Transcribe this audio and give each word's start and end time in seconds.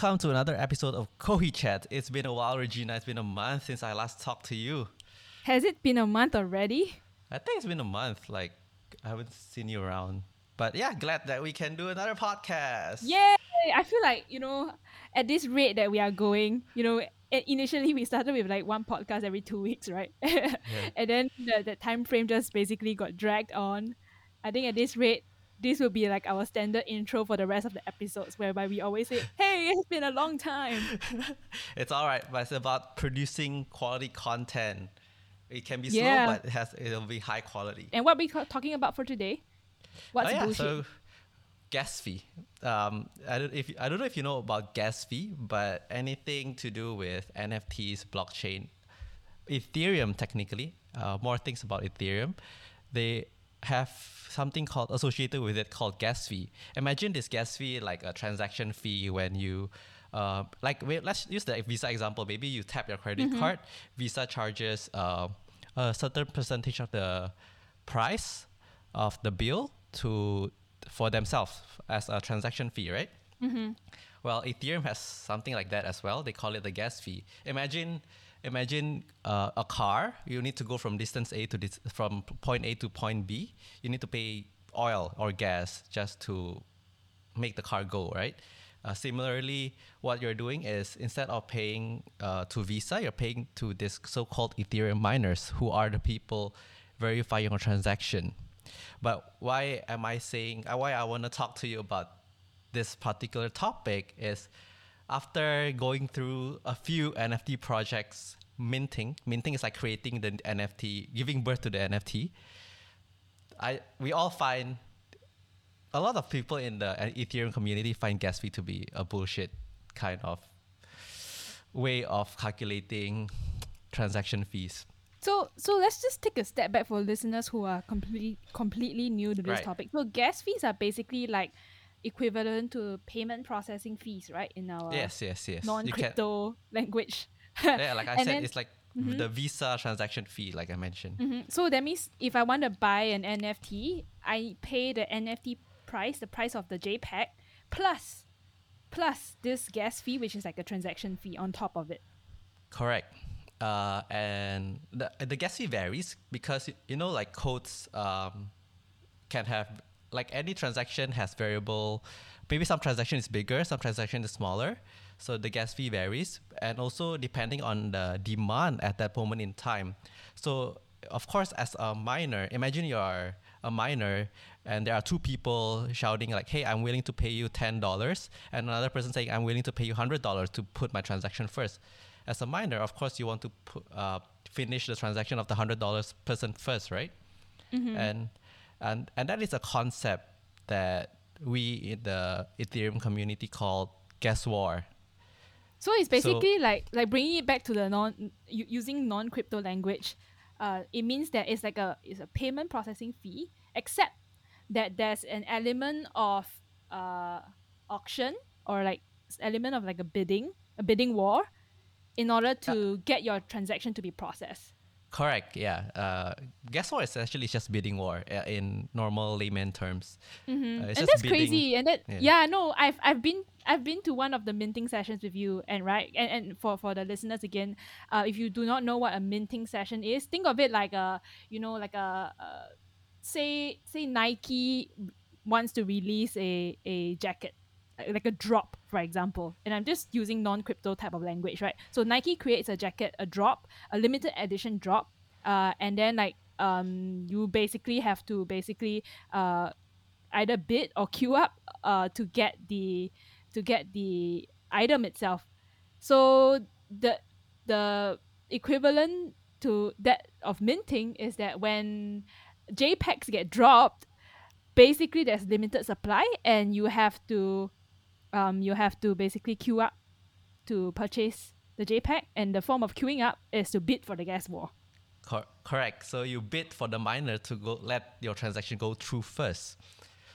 welcome 0.00 0.16
to 0.16 0.30
another 0.30 0.54
episode 0.54 0.94
of 0.94 1.08
Kohi 1.18 1.52
Chat. 1.52 1.84
It's 1.90 2.08
been 2.08 2.24
a 2.24 2.32
while, 2.32 2.56
Regina. 2.56 2.94
It's 2.94 3.04
been 3.04 3.18
a 3.18 3.22
month 3.24 3.64
since 3.64 3.82
I 3.82 3.94
last 3.94 4.20
talked 4.20 4.46
to 4.46 4.54
you. 4.54 4.86
Has 5.42 5.64
it 5.64 5.82
been 5.82 5.98
a 5.98 6.06
month 6.06 6.36
already? 6.36 7.00
I 7.32 7.38
think 7.38 7.56
it's 7.56 7.66
been 7.66 7.80
a 7.80 7.84
month. 7.84 8.28
Like, 8.28 8.52
I 9.04 9.08
haven't 9.08 9.32
seen 9.32 9.68
you 9.68 9.82
around. 9.82 10.22
But 10.56 10.76
yeah, 10.76 10.94
glad 10.94 11.22
that 11.26 11.42
we 11.42 11.52
can 11.52 11.74
do 11.74 11.88
another 11.88 12.14
podcast. 12.14 13.00
Yay! 13.02 13.34
I 13.74 13.82
feel 13.82 13.98
like, 14.00 14.26
you 14.28 14.38
know, 14.38 14.70
at 15.16 15.26
this 15.26 15.48
rate 15.48 15.74
that 15.74 15.90
we 15.90 15.98
are 15.98 16.12
going, 16.12 16.62
you 16.76 16.84
know, 16.84 17.00
eh, 17.32 17.40
initially 17.48 17.92
we 17.92 18.04
started 18.04 18.34
with 18.34 18.46
like 18.46 18.64
one 18.64 18.84
podcast 18.84 19.24
every 19.24 19.40
two 19.40 19.60
weeks, 19.60 19.88
right? 19.88 20.12
yeah. 20.22 20.54
And 20.94 21.10
then 21.10 21.30
the, 21.44 21.64
the 21.64 21.74
time 21.74 22.04
frame 22.04 22.28
just 22.28 22.52
basically 22.52 22.94
got 22.94 23.16
dragged 23.16 23.50
on. 23.50 23.96
I 24.44 24.52
think 24.52 24.68
at 24.68 24.76
this 24.76 24.96
rate, 24.96 25.24
this 25.60 25.80
will 25.80 25.90
be 25.90 26.08
like 26.08 26.26
our 26.26 26.44
standard 26.44 26.84
intro 26.86 27.24
for 27.24 27.36
the 27.36 27.46
rest 27.46 27.66
of 27.66 27.74
the 27.74 27.86
episodes 27.88 28.38
whereby 28.38 28.66
we 28.66 28.80
always 28.80 29.08
say 29.08 29.20
hey 29.36 29.72
it's 29.74 29.86
been 29.88 30.04
a 30.04 30.10
long 30.10 30.38
time. 30.38 30.82
It's 31.76 31.92
all 31.92 32.06
right 32.06 32.24
but 32.30 32.42
it's 32.42 32.52
about 32.52 32.96
producing 32.96 33.66
quality 33.70 34.08
content. 34.08 34.88
It 35.50 35.64
can 35.64 35.80
be 35.80 35.88
yeah. 35.88 36.26
slow 36.26 36.34
but 36.34 36.44
it 36.44 36.50
has 36.50 36.74
it'll 36.78 37.00
be 37.02 37.18
high 37.18 37.40
quality. 37.40 37.88
And 37.92 38.04
what 38.04 38.18
we 38.18 38.28
talking 38.28 38.74
about 38.74 38.96
for 38.96 39.04
today? 39.04 39.42
What's 40.12 40.30
oh, 40.30 40.32
yeah, 40.32 40.44
bullshit? 40.44 40.56
so 40.56 40.84
gas 41.70 42.00
fee. 42.00 42.24
Um, 42.62 43.08
I, 43.28 43.38
don't, 43.38 43.54
if, 43.54 43.70
I 43.78 43.88
don't 43.88 43.98
know 43.98 44.04
if 44.04 44.16
you 44.16 44.22
know 44.22 44.38
about 44.38 44.74
gas 44.74 45.04
fee 45.04 45.34
but 45.38 45.86
anything 45.90 46.54
to 46.56 46.70
do 46.70 46.92
with 46.92 47.30
nfts 47.36 48.04
blockchain 48.04 48.66
ethereum 49.48 50.16
technically 50.16 50.74
uh, 51.00 51.18
more 51.22 51.38
things 51.38 51.62
about 51.62 51.84
ethereum 51.84 52.34
they 52.92 53.26
have 53.64 53.90
something 54.28 54.66
called 54.66 54.90
associated 54.90 55.40
with 55.40 55.56
it 55.56 55.70
called 55.70 55.98
gas 55.98 56.28
fee. 56.28 56.50
Imagine 56.76 57.12
this 57.12 57.28
gas 57.28 57.56
fee 57.56 57.80
like 57.80 58.02
a 58.04 58.12
transaction 58.12 58.72
fee 58.72 59.10
when 59.10 59.34
you 59.34 59.70
uh, 60.12 60.44
like 60.62 60.86
wait, 60.86 61.04
let's 61.04 61.26
use 61.28 61.44
the 61.44 61.62
Visa 61.66 61.90
example. 61.90 62.24
Maybe 62.24 62.46
you 62.46 62.62
tap 62.62 62.88
your 62.88 62.98
credit 62.98 63.28
mm-hmm. 63.28 63.38
card, 63.38 63.58
Visa 63.96 64.26
charges 64.26 64.88
uh, 64.94 65.28
a 65.76 65.94
certain 65.94 66.26
percentage 66.26 66.80
of 66.80 66.90
the 66.90 67.32
price 67.86 68.46
of 68.94 69.18
the 69.22 69.30
bill 69.30 69.70
to 69.92 70.50
for 70.88 71.10
themselves 71.10 71.60
as 71.88 72.08
a 72.08 72.20
transaction 72.20 72.70
fee, 72.70 72.90
right? 72.90 73.10
Mm-hmm. 73.42 73.72
Well, 74.22 74.42
Ethereum 74.42 74.84
has 74.84 74.98
something 74.98 75.54
like 75.54 75.70
that 75.70 75.84
as 75.84 76.02
well. 76.02 76.22
They 76.22 76.32
call 76.32 76.54
it 76.54 76.62
the 76.62 76.70
gas 76.70 77.00
fee. 77.00 77.24
Imagine 77.44 78.02
imagine 78.44 79.04
uh, 79.24 79.50
a 79.56 79.64
car. 79.64 80.14
You 80.26 80.42
need 80.42 80.56
to 80.56 80.64
go 80.64 80.78
from 80.78 80.96
distance 80.96 81.32
A 81.32 81.46
to 81.46 81.58
dis- 81.58 81.80
from 81.92 82.22
point 82.40 82.64
A 82.64 82.74
to 82.76 82.88
point 82.88 83.26
B. 83.26 83.54
You 83.82 83.90
need 83.90 84.00
to 84.00 84.06
pay 84.06 84.46
oil 84.76 85.14
or 85.18 85.32
gas 85.32 85.82
just 85.90 86.20
to 86.20 86.62
make 87.36 87.56
the 87.56 87.62
car 87.62 87.84
go, 87.84 88.12
right? 88.14 88.34
Uh, 88.84 88.94
similarly, 88.94 89.74
what 90.00 90.22
you're 90.22 90.34
doing 90.34 90.62
is 90.62 90.96
instead 90.96 91.28
of 91.28 91.48
paying 91.48 92.02
uh, 92.20 92.44
to 92.46 92.62
Visa, 92.62 93.02
you're 93.02 93.10
paying 93.10 93.48
to 93.56 93.74
this 93.74 94.00
so-called 94.04 94.54
Ethereum 94.56 95.00
miners, 95.00 95.52
who 95.56 95.70
are 95.70 95.90
the 95.90 95.98
people 95.98 96.54
verifying 96.98 97.50
your 97.50 97.58
transaction. 97.58 98.34
But 99.02 99.34
why 99.40 99.82
am 99.88 100.04
I 100.04 100.18
saying? 100.18 100.64
Uh, 100.66 100.76
why 100.76 100.92
I 100.92 101.04
want 101.04 101.24
to 101.24 101.28
talk 101.28 101.56
to 101.56 101.66
you 101.66 101.80
about 101.80 102.12
this 102.72 102.94
particular 102.94 103.48
topic 103.48 104.14
is 104.16 104.48
after 105.08 105.72
going 105.72 106.08
through 106.08 106.60
a 106.64 106.74
few 106.74 107.12
NFT 107.12 107.60
projects, 107.60 108.36
minting, 108.58 109.16
minting 109.26 109.54
is 109.54 109.62
like 109.62 109.76
creating 109.76 110.20
the 110.20 110.32
NFT, 110.32 111.14
giving 111.14 111.42
birth 111.42 111.62
to 111.62 111.70
the 111.70 111.78
NFT. 111.78 112.30
I 113.60 113.80
we 113.98 114.12
all 114.12 114.30
find 114.30 114.76
a 115.94 116.00
lot 116.00 116.16
of 116.16 116.28
people 116.30 116.58
in 116.58 116.78
the 116.78 116.94
Ethereum 117.16 117.52
community 117.52 117.92
find 117.92 118.20
gas 118.20 118.38
fee 118.38 118.50
to 118.50 118.62
be 118.62 118.86
a 118.92 119.04
bullshit 119.04 119.50
kind 119.94 120.20
of 120.22 120.38
way 121.72 122.04
of 122.04 122.36
calculating 122.36 123.30
transaction 123.90 124.44
fees. 124.44 124.86
So 125.20 125.50
so 125.56 125.76
let's 125.78 126.00
just 126.00 126.22
take 126.22 126.38
a 126.38 126.44
step 126.44 126.70
back 126.70 126.86
for 126.86 127.00
listeners 127.00 127.48
who 127.48 127.64
are 127.64 127.82
completely 127.82 128.38
completely 128.52 129.10
new 129.10 129.34
to 129.34 129.42
this 129.42 129.58
right. 129.58 129.64
topic. 129.64 129.88
So 129.92 130.04
gas 130.04 130.42
fees 130.42 130.62
are 130.62 130.74
basically 130.74 131.26
like 131.26 131.50
equivalent 132.04 132.72
to 132.72 133.00
payment 133.06 133.46
processing 133.46 133.96
fees, 133.96 134.30
right? 134.32 134.52
In 134.56 134.70
our 134.70 134.92
yes, 134.92 135.20
yes, 135.22 135.48
yes. 135.48 135.64
non-crypto 135.64 136.56
language. 136.72 137.28
yeah, 137.62 137.94
like 137.94 138.08
I 138.08 138.16
said, 138.18 138.26
then, 138.26 138.44
it's 138.44 138.56
like 138.56 138.68
mm-hmm. 138.96 139.16
the 139.16 139.28
Visa 139.28 139.76
transaction 139.80 140.24
fee, 140.24 140.52
like 140.52 140.70
I 140.70 140.76
mentioned. 140.76 141.18
Mm-hmm. 141.18 141.40
So 141.48 141.70
that 141.70 141.82
means 141.82 142.10
if 142.20 142.36
I 142.36 142.42
want 142.42 142.62
to 142.62 142.70
buy 142.70 143.02
an 143.02 143.22
NFT, 143.22 144.04
I 144.24 144.56
pay 144.60 144.92
the 144.92 145.06
NFT 145.12 145.58
price, 145.86 146.18
the 146.18 146.26
price 146.26 146.54
of 146.54 146.68
the 146.68 146.78
JPEG, 146.78 147.26
plus 147.70 148.24
plus 148.90 149.36
this 149.42 149.68
gas 149.68 150.00
fee, 150.00 150.18
which 150.18 150.34
is 150.34 150.44
like 150.44 150.58
a 150.58 150.62
transaction 150.62 151.16
fee 151.16 151.36
on 151.36 151.52
top 151.52 151.76
of 151.76 151.90
it. 151.90 152.02
Correct. 152.70 153.14
Uh, 153.60 154.02
and 154.10 154.80
the 154.92 155.10
the 155.18 155.34
gas 155.34 155.56
fee 155.56 155.66
varies 155.66 156.16
because 156.30 156.70
you 156.86 156.96
know 156.96 157.10
like 157.10 157.32
codes 157.32 157.88
um, 157.92 158.50
can 159.28 159.44
have 159.46 159.82
like 160.12 160.28
any 160.32 160.54
transaction 160.54 161.12
has 161.12 161.34
variable 161.34 162.04
maybe 162.50 162.64
some 162.64 162.80
transaction 162.80 163.18
is 163.18 163.28
bigger 163.28 163.64
some 163.64 163.78
transaction 163.78 164.24
is 164.24 164.30
smaller. 164.30 164.78
So 165.18 165.36
the 165.36 165.50
gas 165.50 165.74
fee 165.74 165.88
varies. 165.88 166.40
And 166.62 166.78
also 166.78 167.16
depending 167.16 167.62
on 167.62 167.90
the 167.90 168.20
demand 168.22 168.82
at 168.82 168.98
that 168.98 169.16
moment 169.16 169.42
in 169.42 169.52
time. 169.54 169.96
So 170.34 170.78
of 171.10 171.26
course 171.26 171.52
as 171.52 171.76
a 171.78 171.94
miner 171.94 172.48
imagine 172.50 172.84
you 172.84 172.96
are 172.96 173.36
a 173.62 173.70
miner 173.70 174.28
and 174.66 174.86
there 174.86 174.94
are 174.94 175.00
two 175.00 175.18
people 175.18 175.86
shouting 175.92 176.30
like 176.30 176.48
hey 176.48 176.64
i'm 176.64 176.82
willing 176.82 177.02
to 177.02 177.12
pay 177.12 177.28
you 177.28 177.48
$10 177.48 178.28
and 178.52 178.68
another 178.68 178.88
person 178.88 179.12
saying 179.12 179.30
i'm 179.30 179.44
willing 179.44 179.62
to 179.62 179.72
pay 179.72 179.84
you 179.84 179.94
$100 179.94 180.48
to 180.50 180.62
put 180.62 180.92
my 180.92 181.00
transaction 181.00 181.46
first. 181.46 181.78
As 182.26 182.42
a 182.42 182.46
miner 182.46 182.78
of 182.78 182.94
course 182.94 183.18
you 183.18 183.26
want 183.26 183.42
to 183.42 183.50
put, 183.64 183.84
uh, 183.94 184.18
finish 184.50 184.86
the 184.86 184.96
transaction 184.96 185.38
of 185.38 185.46
the 185.46 185.54
$100 185.54 186.14
person 186.24 186.52
first 186.52 186.90
right? 186.90 187.12
Mm-hmm. 187.72 187.96
and 187.96 188.28
and 188.80 189.10
and 189.16 189.28
that 189.28 189.42
is 189.42 189.52
a 189.52 189.58
concept 189.58 190.28
that 190.66 191.18
we 191.44 191.96
in 191.96 192.02
the 192.02 192.46
Ethereum 192.58 193.00
community 193.00 193.46
call 193.46 194.04
gas 194.20 194.46
war. 194.46 194.84
So 195.78 195.92
it's 195.94 196.08
basically 196.08 196.56
so, 196.56 196.62
like 196.62 196.86
like 196.92 197.10
bringing 197.10 197.36
it 197.36 197.46
back 197.46 197.62
to 197.64 197.72
the 197.72 197.88
non 197.88 198.30
using 198.48 199.08
non 199.08 199.28
crypto 199.28 199.60
language. 199.60 200.16
Uh, 200.58 200.82
it 200.92 201.02
means 201.02 201.30
that 201.30 201.48
it's 201.48 201.62
like 201.62 201.78
a 201.78 201.96
it's 202.02 202.20
a 202.20 202.26
payment 202.26 202.70
processing 202.70 203.14
fee, 203.22 203.50
except 203.74 204.12
that 204.70 204.96
there's 204.96 205.24
an 205.24 205.44
element 205.44 206.08
of 206.14 206.46
uh 206.90 207.40
auction 207.88 208.34
or 208.66 208.82
like 208.82 209.00
element 209.40 209.74
of 209.74 209.84
like 209.84 210.00
a 210.00 210.04
bidding, 210.04 210.52
a 210.78 210.82
bidding 210.82 211.14
war, 211.14 211.44
in 212.16 212.30
order 212.30 212.54
to 212.54 212.94
uh, 212.94 212.96
get 213.04 213.22
your 213.22 213.40
transaction 213.40 213.94
to 213.94 214.02
be 214.02 214.10
processed. 214.10 214.74
Correct. 215.10 215.56
Yeah. 215.56 215.90
Uh, 215.94 216.34
gas 216.70 216.92
war 216.92 217.02
is 217.02 217.16
actually 217.16 217.46
just 217.46 217.72
bidding 217.72 217.96
war 217.96 218.22
uh, 218.30 218.42
in 218.46 218.88
normal 218.92 219.36
layman 219.38 219.72
terms. 219.72 220.18
Mm-hmm. 220.46 220.84
Uh, 220.84 220.86
and 220.88 220.96
that's 220.96 221.22
bidding. 221.22 221.30
crazy. 221.30 221.76
And 221.76 221.86
that 221.86 222.02
yeah. 222.08 222.18
yeah. 222.20 222.46
no, 222.46 222.74
I've 222.76 222.98
I've 223.02 223.22
been 223.22 223.44
I've 223.66 223.84
been 223.84 224.02
to 224.02 224.12
one 224.12 224.34
of 224.34 224.44
the 224.44 224.52
minting 224.52 224.86
sessions 224.88 225.22
with 225.22 225.34
you, 225.34 225.62
and 225.66 225.84
right, 225.84 226.12
and, 226.14 226.30
and 226.30 226.58
for 226.58 226.76
for 226.76 226.94
the 226.94 227.04
listeners 227.04 227.42
again, 227.42 227.76
uh, 228.12 228.24
if 228.26 228.36
you 228.36 228.50
do 228.50 228.66
not 228.66 228.84
know 228.84 228.98
what 228.98 229.14
a 229.14 229.20
minting 229.20 229.66
session 229.66 230.04
is, 230.04 230.24
think 230.24 230.46
of 230.46 230.60
it 230.60 230.70
like 230.70 230.92
a 230.92 231.20
you 231.48 231.58
know 231.58 231.72
like 231.72 231.94
a, 231.94 232.32
a 232.38 232.68
say 233.22 233.80
say 233.84 234.04
Nike 234.04 234.90
wants 235.46 235.72
to 235.72 235.84
release 235.84 236.36
a 236.36 236.76
a 236.84 237.14
jacket 237.16 237.54
like 238.12 238.26
a 238.26 238.30
drop, 238.30 238.76
for 238.86 238.98
example. 238.98 239.56
And 239.64 239.74
I'm 239.74 239.84
just 239.84 240.08
using 240.12 240.42
non-crypto 240.42 240.94
type 240.94 241.14
of 241.14 241.22
language, 241.22 241.60
right? 241.60 241.74
So 241.90 242.02
Nike 242.02 242.36
creates 242.36 242.68
a 242.68 242.76
jacket, 242.76 243.14
a 243.18 243.26
drop, 243.26 243.66
a 243.92 243.98
limited 243.98 244.32
edition 244.36 244.78
drop, 244.78 245.10
uh, 245.44 245.72
and 245.80 245.98
then 245.98 246.16
like 246.16 246.36
um, 246.58 247.26
you 247.28 247.48
basically 247.48 248.00
have 248.00 248.24
to 248.26 248.44
basically 248.44 249.04
uh, 249.32 249.70
either 250.32 250.56
bid 250.56 250.92
or 250.96 251.06
queue 251.06 251.34
up 251.34 251.60
uh, 251.84 252.08
to 252.10 252.24
get 252.26 252.56
the 252.68 253.10
to 253.54 253.62
get 253.62 253.92
the 253.92 254.48
item 254.70 255.04
itself. 255.04 255.46
So 255.98 256.60
the 256.90 257.18
the 257.66 258.18
equivalent 258.50 259.34
to 259.60 259.92
that 259.98 260.28
of 260.42 260.60
minting 260.60 261.14
is 261.16 261.36
that 261.36 261.60
when 261.60 262.24
JPEGs 262.72 263.30
get 263.30 263.50
dropped, 263.50 264.06
basically 264.74 265.24
there's 265.24 265.46
limited 265.46 265.84
supply 265.84 266.24
and 266.44 266.74
you 266.74 266.86
have 266.86 267.20
to 267.28 267.70
um, 268.32 268.62
you 268.62 268.74
have 268.74 268.98
to 269.00 269.14
basically 269.14 269.56
queue 269.56 269.80
up 269.80 269.94
to 270.66 270.92
purchase 270.92 271.54
the 271.76 271.86
JPEG, 271.86 272.22
and 272.36 272.54
the 272.54 272.60
form 272.60 272.82
of 272.82 272.94
queuing 272.94 273.22
up 273.22 273.38
is 273.52 273.70
to 273.70 273.80
bid 273.80 274.04
for 274.04 274.16
the 274.16 274.24
gas 274.24 274.48
war. 274.48 274.70
Cor- 275.24 275.46
correct. 275.64 276.06
So 276.06 276.22
you 276.22 276.40
bid 276.40 276.74
for 276.74 276.88
the 276.88 276.98
miner 276.98 277.38
to 277.38 277.54
go 277.54 277.78
let 277.82 278.16
your 278.20 278.34
transaction 278.34 278.78
go 278.78 278.94
through 278.94 279.22
first. 279.22 279.76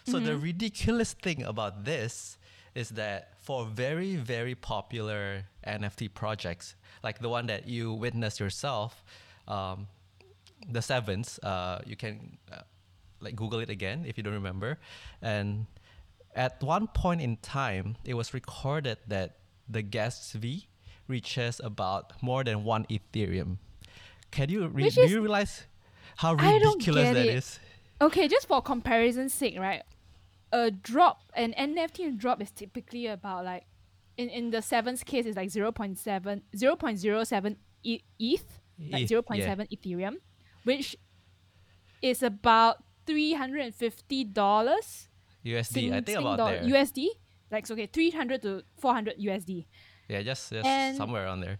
So 0.06 0.18
mm-hmm. 0.18 0.26
the 0.26 0.38
ridiculous 0.38 1.14
thing 1.14 1.44
about 1.44 1.86
this 1.86 2.38
is 2.76 2.90
that 2.90 3.34
for 3.42 3.66
very 3.66 4.16
very 4.16 4.56
popular 4.56 5.44
NFT 5.66 6.14
projects, 6.14 6.76
like 7.04 7.20
the 7.20 7.30
one 7.30 7.48
that 7.48 7.68
you 7.68 7.94
witnessed 7.94 8.40
yourself, 8.40 9.04
um, 9.48 9.88
the 10.70 10.82
Sevens, 10.82 11.40
uh, 11.44 11.80
you 11.86 11.96
can 11.96 12.38
uh, 12.52 12.62
like 13.20 13.36
Google 13.36 13.60
it 13.60 13.70
again 13.70 14.06
if 14.08 14.18
you 14.18 14.24
don't 14.24 14.34
remember, 14.34 14.80
and 15.22 15.66
at 16.36 16.62
one 16.64 16.88
point 16.88 17.22
in 17.22 17.38
time, 17.38 17.98
it 18.04 18.16
was 18.16 18.34
recorded 18.34 18.98
that 19.08 19.38
the 19.70 19.82
gas 19.82 20.32
fee 20.32 20.68
reaches 21.08 21.62
about 21.64 22.14
more 22.22 22.44
than 22.44 22.64
one 22.64 22.86
Ethereum. 22.86 23.58
Can 24.32 24.50
you 24.50 24.68
re- 24.68 24.90
do 24.90 25.08
you 25.08 25.22
realize 25.22 25.66
how 26.18 26.34
ridiculous 26.34 27.14
that 27.14 27.26
it. 27.26 27.36
is? 27.36 27.60
Okay, 28.02 28.28
just 28.28 28.48
for 28.48 28.62
comparison's 28.62 29.34
sake, 29.34 29.58
right? 29.60 29.84
A 30.52 30.72
drop, 30.72 31.32
an 31.36 31.54
NFT 31.58 32.18
drop 32.18 32.42
is 32.42 32.52
typically 32.52 33.08
about 33.08 33.46
like, 33.46 33.66
in, 34.18 34.30
in 34.30 34.52
the 34.52 34.62
seventh 34.62 35.06
case, 35.06 35.26
it's 35.26 35.38
like 35.38 35.50
0.7, 35.50 36.42
0.07 36.56 37.56
e- 37.84 38.02
ETH, 38.20 38.60
like 38.92 39.08
0.7 39.08 39.40
yeah. 39.40 39.56
Ethereum, 39.72 40.16
which 40.64 40.96
is 42.02 42.22
about 42.22 42.84
$350 43.08 45.08
USD. 45.46 45.66
Sing, 45.66 45.94
I 45.94 46.02
think 46.02 46.20
about 46.20 46.38
there. 46.38 46.64
USD, 46.64 47.08
like 47.52 47.70
okay, 47.70 47.86
300 47.86 48.42
to 48.42 48.64
400 48.80 49.20
USD. 49.20 49.66
Yeah, 50.08 50.22
just, 50.22 50.52
just 50.52 50.66
and, 50.66 50.98
somewhere 50.98 51.26
around 51.26 51.42
there. 51.42 51.60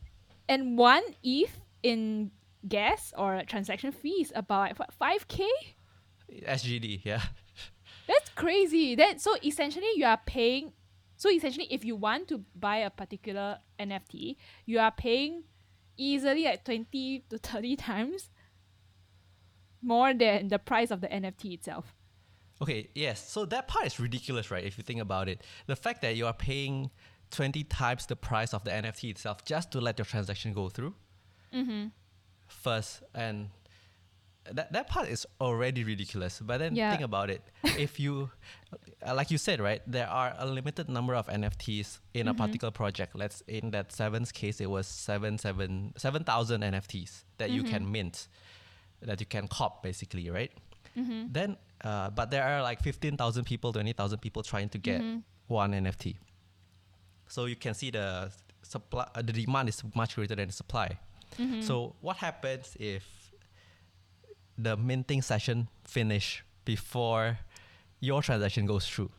And 0.50 0.78
one 0.78 1.04
ETH 1.24 1.60
in 1.82 2.32
gas 2.68 3.14
or 3.18 3.42
transaction 3.48 3.92
fees 3.92 4.28
is 4.28 4.34
about 4.36 4.78
what, 4.80 4.92
5k? 5.00 5.48
SGD, 6.48 7.02
yeah. 7.04 7.22
That's 8.08 8.30
crazy. 8.30 8.96
That 8.96 9.22
so 9.22 9.36
essentially 9.44 9.88
you 9.96 10.06
are 10.06 10.20
paying 10.26 10.74
so 11.16 11.30
essentially 11.30 11.68
if 11.72 11.86
you 11.86 11.96
want 11.96 12.28
to 12.30 12.44
buy 12.56 12.78
a 12.78 12.90
particular 12.90 13.60
NFT, 13.80 14.36
you 14.66 14.80
are 14.80 14.92
paying 14.92 15.44
easily 15.96 16.44
like 16.44 16.66
20 16.66 17.26
to 17.30 17.38
30 17.38 17.76
times 17.78 18.30
more 19.82 20.14
than 20.14 20.48
the 20.48 20.60
price 20.60 20.92
of 20.92 21.02
the 21.02 21.08
NFT 21.08 21.54
itself. 21.54 21.94
Okay, 22.62 22.90
yes. 22.96 23.30
So 23.30 23.46
that 23.46 23.68
part 23.68 23.86
is 23.86 24.00
ridiculous, 24.00 24.52
right? 24.52 24.64
If 24.64 24.78
you 24.78 24.84
think 24.84 25.02
about 25.02 25.28
it. 25.28 25.42
The 25.68 25.76
fact 25.76 26.02
that 26.02 26.16
you 26.16 26.28
are 26.28 26.34
paying 26.34 26.92
20 27.32 27.64
times 27.66 28.06
the 28.06 28.16
price 28.16 28.54
of 28.54 28.64
the 28.64 28.72
NFT 28.72 29.10
itself 29.10 29.44
just 29.44 29.72
to 29.72 29.82
let 29.82 29.98
your 29.98 30.06
transaction 30.06 30.54
go 30.54 30.70
through. 30.70 30.94
Mm-hmm. 31.54 31.88
First, 32.48 33.04
and 33.14 33.50
that 34.52 34.72
that 34.74 34.88
part 34.88 35.08
is 35.08 35.26
already 35.40 35.84
ridiculous. 35.84 36.40
But 36.40 36.60
then 36.60 36.76
yeah. 36.76 36.92
think 36.92 37.04
about 37.04 37.30
it. 37.30 37.42
if 37.64 38.00
you, 38.00 38.30
uh, 39.06 39.16
like 39.16 39.32
you 39.32 39.38
said, 39.38 39.60
right, 39.60 39.82
there 39.88 40.08
are 40.08 40.34
a 40.38 40.46
limited 40.46 40.90
number 40.90 41.16
of 41.16 41.28
NFTs 41.28 42.00
in 42.14 42.28
mm-hmm. 42.28 42.30
a 42.30 42.34
particular 42.34 42.72
project. 42.72 43.16
Let's 43.16 43.42
in 43.48 43.72
that 43.72 43.92
seventh 43.92 44.34
case, 44.34 44.62
it 44.62 44.70
was 44.70 44.88
seven 44.88 45.38
seven 45.38 45.94
seven 45.98 46.24
thousand 46.24 46.62
NFTs 46.62 47.24
that 47.38 47.50
mm-hmm. 47.50 47.56
you 47.56 47.64
can 47.64 47.92
mint, 47.92 48.28
that 49.02 49.20
you 49.20 49.26
can 49.26 49.48
cop 49.48 49.84
basically, 49.84 50.30
right? 50.30 50.52
Mm-hmm. 50.98 51.28
Then, 51.32 51.58
uh, 51.84 52.10
but 52.10 52.32
there 52.32 52.44
are 52.44 52.62
like 52.62 52.82
fifteen 52.82 53.18
thousand 53.18 53.46
people, 53.46 53.74
twenty 53.74 53.94
thousand 53.94 54.20
people 54.20 54.44
trying 54.44 54.70
to 54.70 54.78
get 54.78 55.02
mm-hmm. 55.02 55.20
one 55.48 55.74
NFT. 55.74 56.16
So 57.28 57.46
you 57.46 57.56
can 57.56 57.74
see 57.74 57.92
the 57.92 58.32
supply, 58.62 59.08
uh, 59.16 59.22
the 59.22 59.34
demand 59.34 59.70
is 59.70 59.84
much 59.96 60.16
greater 60.16 60.36
than 60.36 60.48
the 60.48 60.54
supply. 60.54 60.98
Mm-hmm. 61.38 61.62
So 61.62 61.96
what 62.02 62.18
happens 62.18 62.78
if 62.80 63.06
the 64.58 64.78
minting 64.78 65.22
session 65.22 65.68
finish 65.84 66.44
before 66.64 67.40
your 68.00 68.22
transaction 68.22 68.66
goes 68.66 68.88
through? 68.88 69.10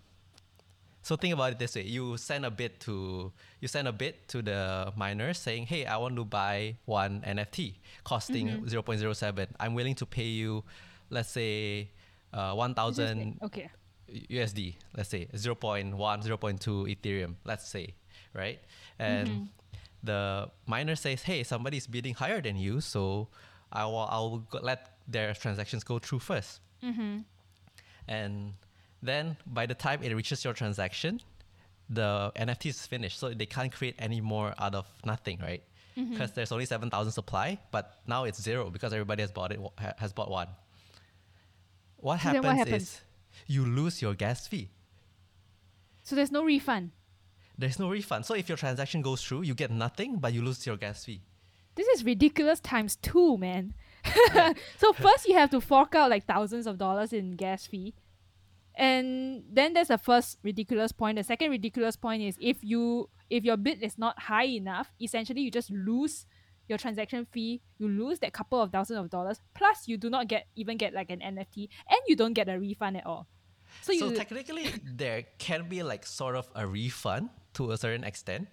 So 1.02 1.17
think 1.17 1.34
about 1.34 1.52
it 1.52 1.58
this 1.58 1.76
way: 1.76 1.82
you 1.82 2.17
send 2.17 2.46
a 2.46 2.50
bid 2.50 2.81
to 2.81 3.31
you 3.60 3.69
send 3.69 3.88
a 3.88 3.93
bid 3.93 4.26
to 4.28 4.40
the 4.40 4.90
miner 4.96 5.34
saying, 5.34 5.67
"Hey, 5.67 5.84
I 5.84 5.99
want 5.99 6.17
to 6.17 6.25
buy 6.25 6.76
one 6.87 7.20
NFT 7.26 7.75
costing 8.05 8.49
mm-hmm. 8.49 8.64
0.07. 8.64 9.49
I'm 9.60 9.75
willing 9.75 9.94
to 9.96 10.06
pay 10.06 10.28
you, 10.28 10.64
let's 11.10 11.31
say, 11.31 11.90
uh, 12.34 12.54
1,000 12.54 13.38
okay. 13.42 13.70
USD. 14.31 14.75
Let's 14.96 15.08
say 15.08 15.26
0.1, 15.32 15.94
0.2 15.94 16.96
Ethereum. 16.96 17.34
Let's 17.44 17.66
say, 17.69 17.94
right? 18.34 18.60
And 18.98 19.28
mm-hmm. 19.28 19.44
the 20.02 20.50
miner 20.66 20.94
says, 20.94 21.22
"Hey, 21.22 21.42
somebody's 21.42 21.86
bidding 21.86 22.14
higher 22.14 22.40
than 22.42 22.56
you, 22.56 22.81
so 22.81 23.28
I 23.72 23.84
will 23.86 24.06
I'll 24.10 24.46
let 24.62 24.98
their 25.08 25.34
transactions 25.34 25.84
go 25.84 25.98
through 25.98 26.20
1st 26.20 26.60
mm-hmm. 26.82 27.19
and 28.08 28.54
then 29.02 29.36
by 29.46 29.66
the 29.66 29.75
time 29.75 30.02
it 30.02 30.14
reaches 30.14 30.44
your 30.44 30.54
transaction, 30.54 31.20
the 31.90 32.32
NFT 32.36 32.66
is 32.70 32.86
finished, 32.86 33.19
so 33.19 33.34
they 33.34 33.44
can't 33.44 33.70
create 33.70 33.94
any 33.98 34.20
more 34.20 34.54
out 34.58 34.75
of 34.75 34.86
nothing, 35.04 35.38
right? 35.42 35.62
Because 35.94 36.10
mm-hmm. 36.10 36.34
there's 36.34 36.52
only 36.52 36.64
seven 36.64 36.90
thousand 36.90 37.12
supply, 37.12 37.58
but 37.70 37.98
now 38.06 38.25
it's 38.25 38.40
zero 38.40 38.70
because 38.70 38.92
everybody 38.92 39.22
has 39.22 39.31
bought 39.31 39.52
it 39.52 39.60
has 39.98 40.12
bought 40.12 40.31
one. 40.31 40.48
What 42.05 42.19
happens, 42.19 42.45
what 42.45 42.56
happens 42.59 42.83
is 42.83 43.01
you 43.47 43.65
lose 43.65 44.03
your 44.03 44.12
gas 44.12 44.47
fee. 44.47 44.69
So 46.03 46.15
there's 46.15 46.31
no 46.31 46.45
refund. 46.45 46.91
There's 47.56 47.79
no 47.79 47.89
refund. 47.89 48.27
So 48.27 48.35
if 48.35 48.47
your 48.47 48.59
transaction 48.59 49.01
goes 49.01 49.25
through, 49.25 49.45
you 49.45 49.55
get 49.55 49.71
nothing, 49.71 50.17
but 50.17 50.35
you 50.35 50.43
lose 50.43 50.67
your 50.67 50.77
gas 50.77 51.06
fee. 51.06 51.23
This 51.77 51.89
is 51.89 52.05
ridiculous 52.05 52.61
times 52.61 52.97
two, 52.97 53.39
man. 53.39 53.73
so 54.77 54.93
first 54.93 55.27
you 55.27 55.35
have 55.35 55.49
to 55.53 55.62
fork 55.62 55.95
out 55.95 56.11
like 56.11 56.27
thousands 56.27 56.67
of 56.67 56.77
dollars 56.77 57.15
in 57.15 57.37
gas 57.37 57.67
fee. 57.67 57.95
And 58.75 59.45
then 59.51 59.73
there's 59.73 59.89
the 59.89 59.97
first 59.97 60.37
ridiculous 60.43 60.93
point. 60.93 61.17
The 61.17 61.25
second 61.25 61.53
ridiculous 61.53 61.97
point 61.97 62.23
is 62.23 62.37
if 62.39 62.62
you 62.62 63.09
if 63.31 63.45
your 63.45 63.56
bid 63.56 63.83
is 63.83 63.97
not 63.97 64.21
high 64.25 64.45
enough, 64.45 64.93
essentially 65.01 65.41
you 65.41 65.51
just 65.51 65.71
lose 65.71 66.27
your 66.69 66.78
transaction 66.78 67.26
fee, 67.31 67.61
you 67.78 67.88
lose 67.88 68.19
that 68.20 68.32
couple 68.32 68.61
of 68.61 68.70
thousands 68.70 68.99
of 68.99 69.11
dollars, 69.11 69.40
plus 69.55 69.87
you 69.87 69.96
do 69.96 70.11
not 70.11 70.28
get 70.28 70.46
even 70.56 70.76
get 70.76 70.93
like 70.94 71.11
an 71.11 71.20
NFT 71.20 71.69
and 71.88 72.00
you 72.06 72.16
don't 72.16 72.32
get 72.32 72.49
a 72.49 72.58
refund 72.58 72.96
at 72.96 73.06
all. 73.06 73.26
So, 73.82 73.93
so 73.94 74.12
technically 74.12 74.70
there 74.84 75.25
can 75.38 75.69
be 75.69 75.82
like 75.82 76.06
sort 76.06 76.37
of 76.37 76.49
a 76.55 76.66
refund 76.66 77.31
to 77.55 77.72
a 77.72 77.76
certain 77.76 78.05
extent 78.05 78.49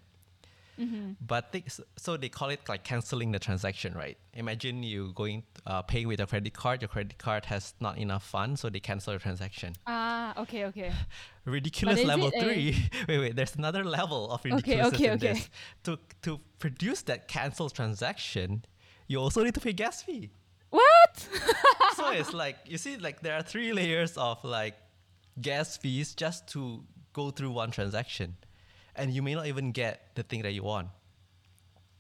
Mm-hmm. 0.82 1.12
But 1.26 1.52
they, 1.52 1.64
so 1.96 2.18
they 2.18 2.30
call 2.30 2.50
it 2.50 2.62
like 2.68 2.84
canceling 2.84 3.32
the 3.32 3.40
transaction, 3.40 3.94
right? 3.94 4.18
Imagine 4.34 4.82
you 4.82 5.14
going 5.14 5.44
uh, 5.66 5.82
paying 5.84 6.08
with 6.08 6.20
a 6.20 6.26
credit 6.26 6.54
card. 6.54 6.82
Your 6.82 6.90
credit 6.90 7.18
card 7.18 7.46
has 7.46 7.74
not 7.80 7.98
enough 7.98 8.24
funds, 8.24 8.62
so 8.62 8.70
they 8.70 8.80
cancel 8.80 9.14
the 9.14 9.20
transaction. 9.20 9.76
Ah, 9.86 10.34
okay, 10.42 10.66
okay. 10.66 10.92
Ridiculous 11.46 12.04
level 12.04 12.32
three. 12.32 12.76
wait, 13.08 13.20
wait. 13.20 13.36
There's 13.36 13.56
another 13.56 13.84
level 13.84 14.32
of 14.32 14.44
ridiculousness 14.44 14.94
okay, 14.94 15.12
okay, 15.12 15.28
in 15.28 15.34
okay. 15.34 15.34
this. 15.34 15.50
To 15.84 16.00
to 16.24 16.40
produce 16.60 17.04
that 17.04 17.28
cancelled 17.28 17.74
transaction, 17.74 18.66
you 19.08 19.20
also 19.20 19.44
need 19.44 19.54
to 19.54 19.60
pay 19.60 19.74
gas 19.74 20.02
fee. 20.02 20.32
What? 20.70 21.28
so 21.96 22.12
it's 22.12 22.34
like 22.34 22.58
you 22.66 22.78
see, 22.78 22.98
like 22.98 23.22
there 23.22 23.36
are 23.36 23.44
three 23.44 23.74
layers 23.74 24.18
of 24.18 24.44
like 24.44 24.76
gas 25.40 25.78
fees 25.78 26.16
just 26.16 26.48
to 26.50 26.84
go 27.14 27.30
through 27.30 27.52
one 27.52 27.72
transaction 27.72 28.36
and 28.96 29.12
you 29.12 29.22
may 29.22 29.36
not 29.36 29.48
even 29.48 29.72
get 29.72 30.16
the 30.16 30.24
thing 30.24 30.42
that 30.44 30.52
you 30.52 30.64
want. 30.64 30.88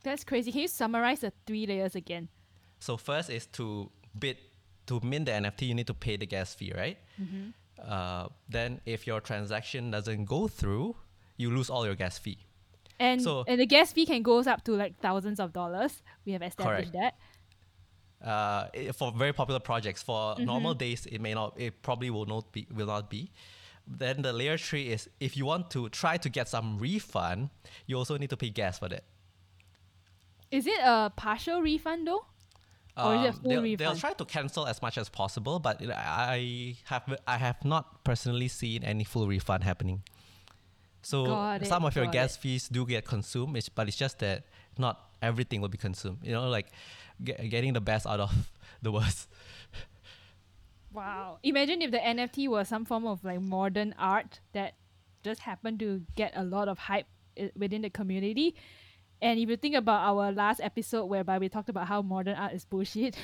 That's 0.03 0.23
crazy. 0.23 0.51
Can 0.51 0.61
you 0.61 0.67
summarize 0.67 1.19
the 1.19 1.31
three 1.45 1.65
layers 1.65 1.95
again? 1.95 2.29
So 2.79 2.97
first 2.97 3.29
is 3.29 3.45
to 3.57 3.91
bid 4.17 4.37
to 4.87 4.99
mint 5.03 5.25
the 5.25 5.31
NFT, 5.31 5.67
you 5.67 5.75
need 5.75 5.87
to 5.87 5.93
pay 5.93 6.17
the 6.17 6.25
gas 6.25 6.53
fee, 6.53 6.73
right? 6.75 6.97
Mm-hmm. 7.21 7.49
Uh, 7.81 8.27
then 8.49 8.81
if 8.85 9.07
your 9.07 9.21
transaction 9.21 9.91
doesn't 9.91 10.25
go 10.25 10.47
through, 10.47 10.95
you 11.37 11.49
lose 11.51 11.69
all 11.69 11.85
your 11.85 11.95
gas 11.95 12.17
fee. 12.17 12.39
And 12.99 13.21
so, 13.21 13.43
and 13.47 13.59
the 13.59 13.65
gas 13.65 13.93
fee 13.93 14.05
can 14.05 14.21
goes 14.21 14.47
up 14.47 14.63
to 14.65 14.73
like 14.73 14.99
thousands 14.99 15.39
of 15.39 15.53
dollars. 15.53 16.03
We 16.25 16.33
have 16.33 16.43
established 16.43 16.91
correct. 16.93 17.15
that. 18.21 18.27
Uh, 18.27 18.93
for 18.93 19.11
very 19.11 19.33
popular 19.33 19.59
projects, 19.59 20.03
for 20.03 20.35
mm-hmm. 20.35 20.45
normal 20.45 20.75
days, 20.75 21.07
it 21.07 21.19
may 21.19 21.33
not. 21.33 21.59
It 21.59 21.81
probably 21.81 22.11
will 22.11 22.27
not 22.27 22.51
be. 22.51 22.67
Will 22.71 22.85
not 22.85 23.09
be. 23.09 23.31
Then 23.87 24.21
the 24.21 24.31
layer 24.33 24.57
three 24.57 24.89
is 24.89 25.09
if 25.19 25.35
you 25.35 25.45
want 25.45 25.69
to 25.71 25.89
try 25.89 26.17
to 26.17 26.29
get 26.29 26.47
some 26.47 26.77
refund, 26.77 27.49
you 27.87 27.97
also 27.97 28.17
need 28.17 28.29
to 28.29 28.37
pay 28.37 28.49
gas 28.49 28.79
for 28.79 28.89
that. 28.89 29.03
Is 30.49 30.67
it 30.67 30.79
a 30.83 31.11
partial 31.15 31.61
refund 31.61 32.07
though? 32.07 32.25
Or 32.97 33.15
is 33.15 33.21
it 33.23 33.27
um, 33.27 33.33
full 33.33 33.49
they'll, 33.49 33.61
refund? 33.61 33.79
They'll 33.79 33.95
try 33.95 34.13
to 34.13 34.25
cancel 34.25 34.67
as 34.67 34.81
much 34.81 34.97
as 34.97 35.09
possible, 35.09 35.59
but 35.59 35.81
I 35.89 36.75
have 36.85 37.17
I 37.25 37.37
have 37.37 37.63
not 37.63 38.03
personally 38.03 38.49
seen 38.49 38.83
any 38.83 39.03
full 39.03 39.27
refund 39.27 39.63
happening. 39.63 40.03
So 41.01 41.25
got 41.25 41.65
some 41.65 41.85
of 41.85 41.95
your 41.95 42.07
gas 42.07 42.35
it. 42.35 42.41
fees 42.41 42.67
do 42.69 42.85
get 42.85 43.05
consumed, 43.05 43.57
but 43.75 43.87
it's 43.87 43.97
just 43.97 44.19
that 44.19 44.43
not 44.77 45.09
everything 45.21 45.61
will 45.61 45.69
be 45.69 45.77
consumed. 45.77 46.19
You 46.21 46.33
know, 46.33 46.49
like 46.49 46.67
get, 47.23 47.49
getting 47.49 47.73
the 47.73 47.81
best 47.81 48.05
out 48.05 48.19
of 48.19 48.51
the 48.81 48.91
worst. 48.91 49.27
Wow. 50.93 51.39
Imagine 51.43 51.81
if 51.81 51.91
the 51.91 51.99
NFT 51.99 52.49
was 52.49 52.67
some 52.67 52.85
form 52.85 53.05
of 53.05 53.23
like 53.23 53.41
modern 53.41 53.95
art 53.97 54.39
that 54.53 54.73
just 55.23 55.41
happened 55.41 55.79
to 55.79 56.01
get 56.15 56.33
a 56.35 56.43
lot 56.43 56.67
of 56.67 56.77
hype 56.77 57.07
within 57.55 57.81
the 57.81 57.89
community. 57.89 58.55
And 59.21 59.39
if 59.39 59.49
you 59.49 59.55
think 59.55 59.75
about 59.75 60.01
our 60.01 60.31
last 60.31 60.59
episode 60.61 61.05
whereby 61.05 61.37
we 61.37 61.47
talked 61.47 61.69
about 61.69 61.87
how 61.87 62.01
modern 62.01 62.35
art 62.35 62.53
is 62.53 62.65
bullshit, 62.65 63.15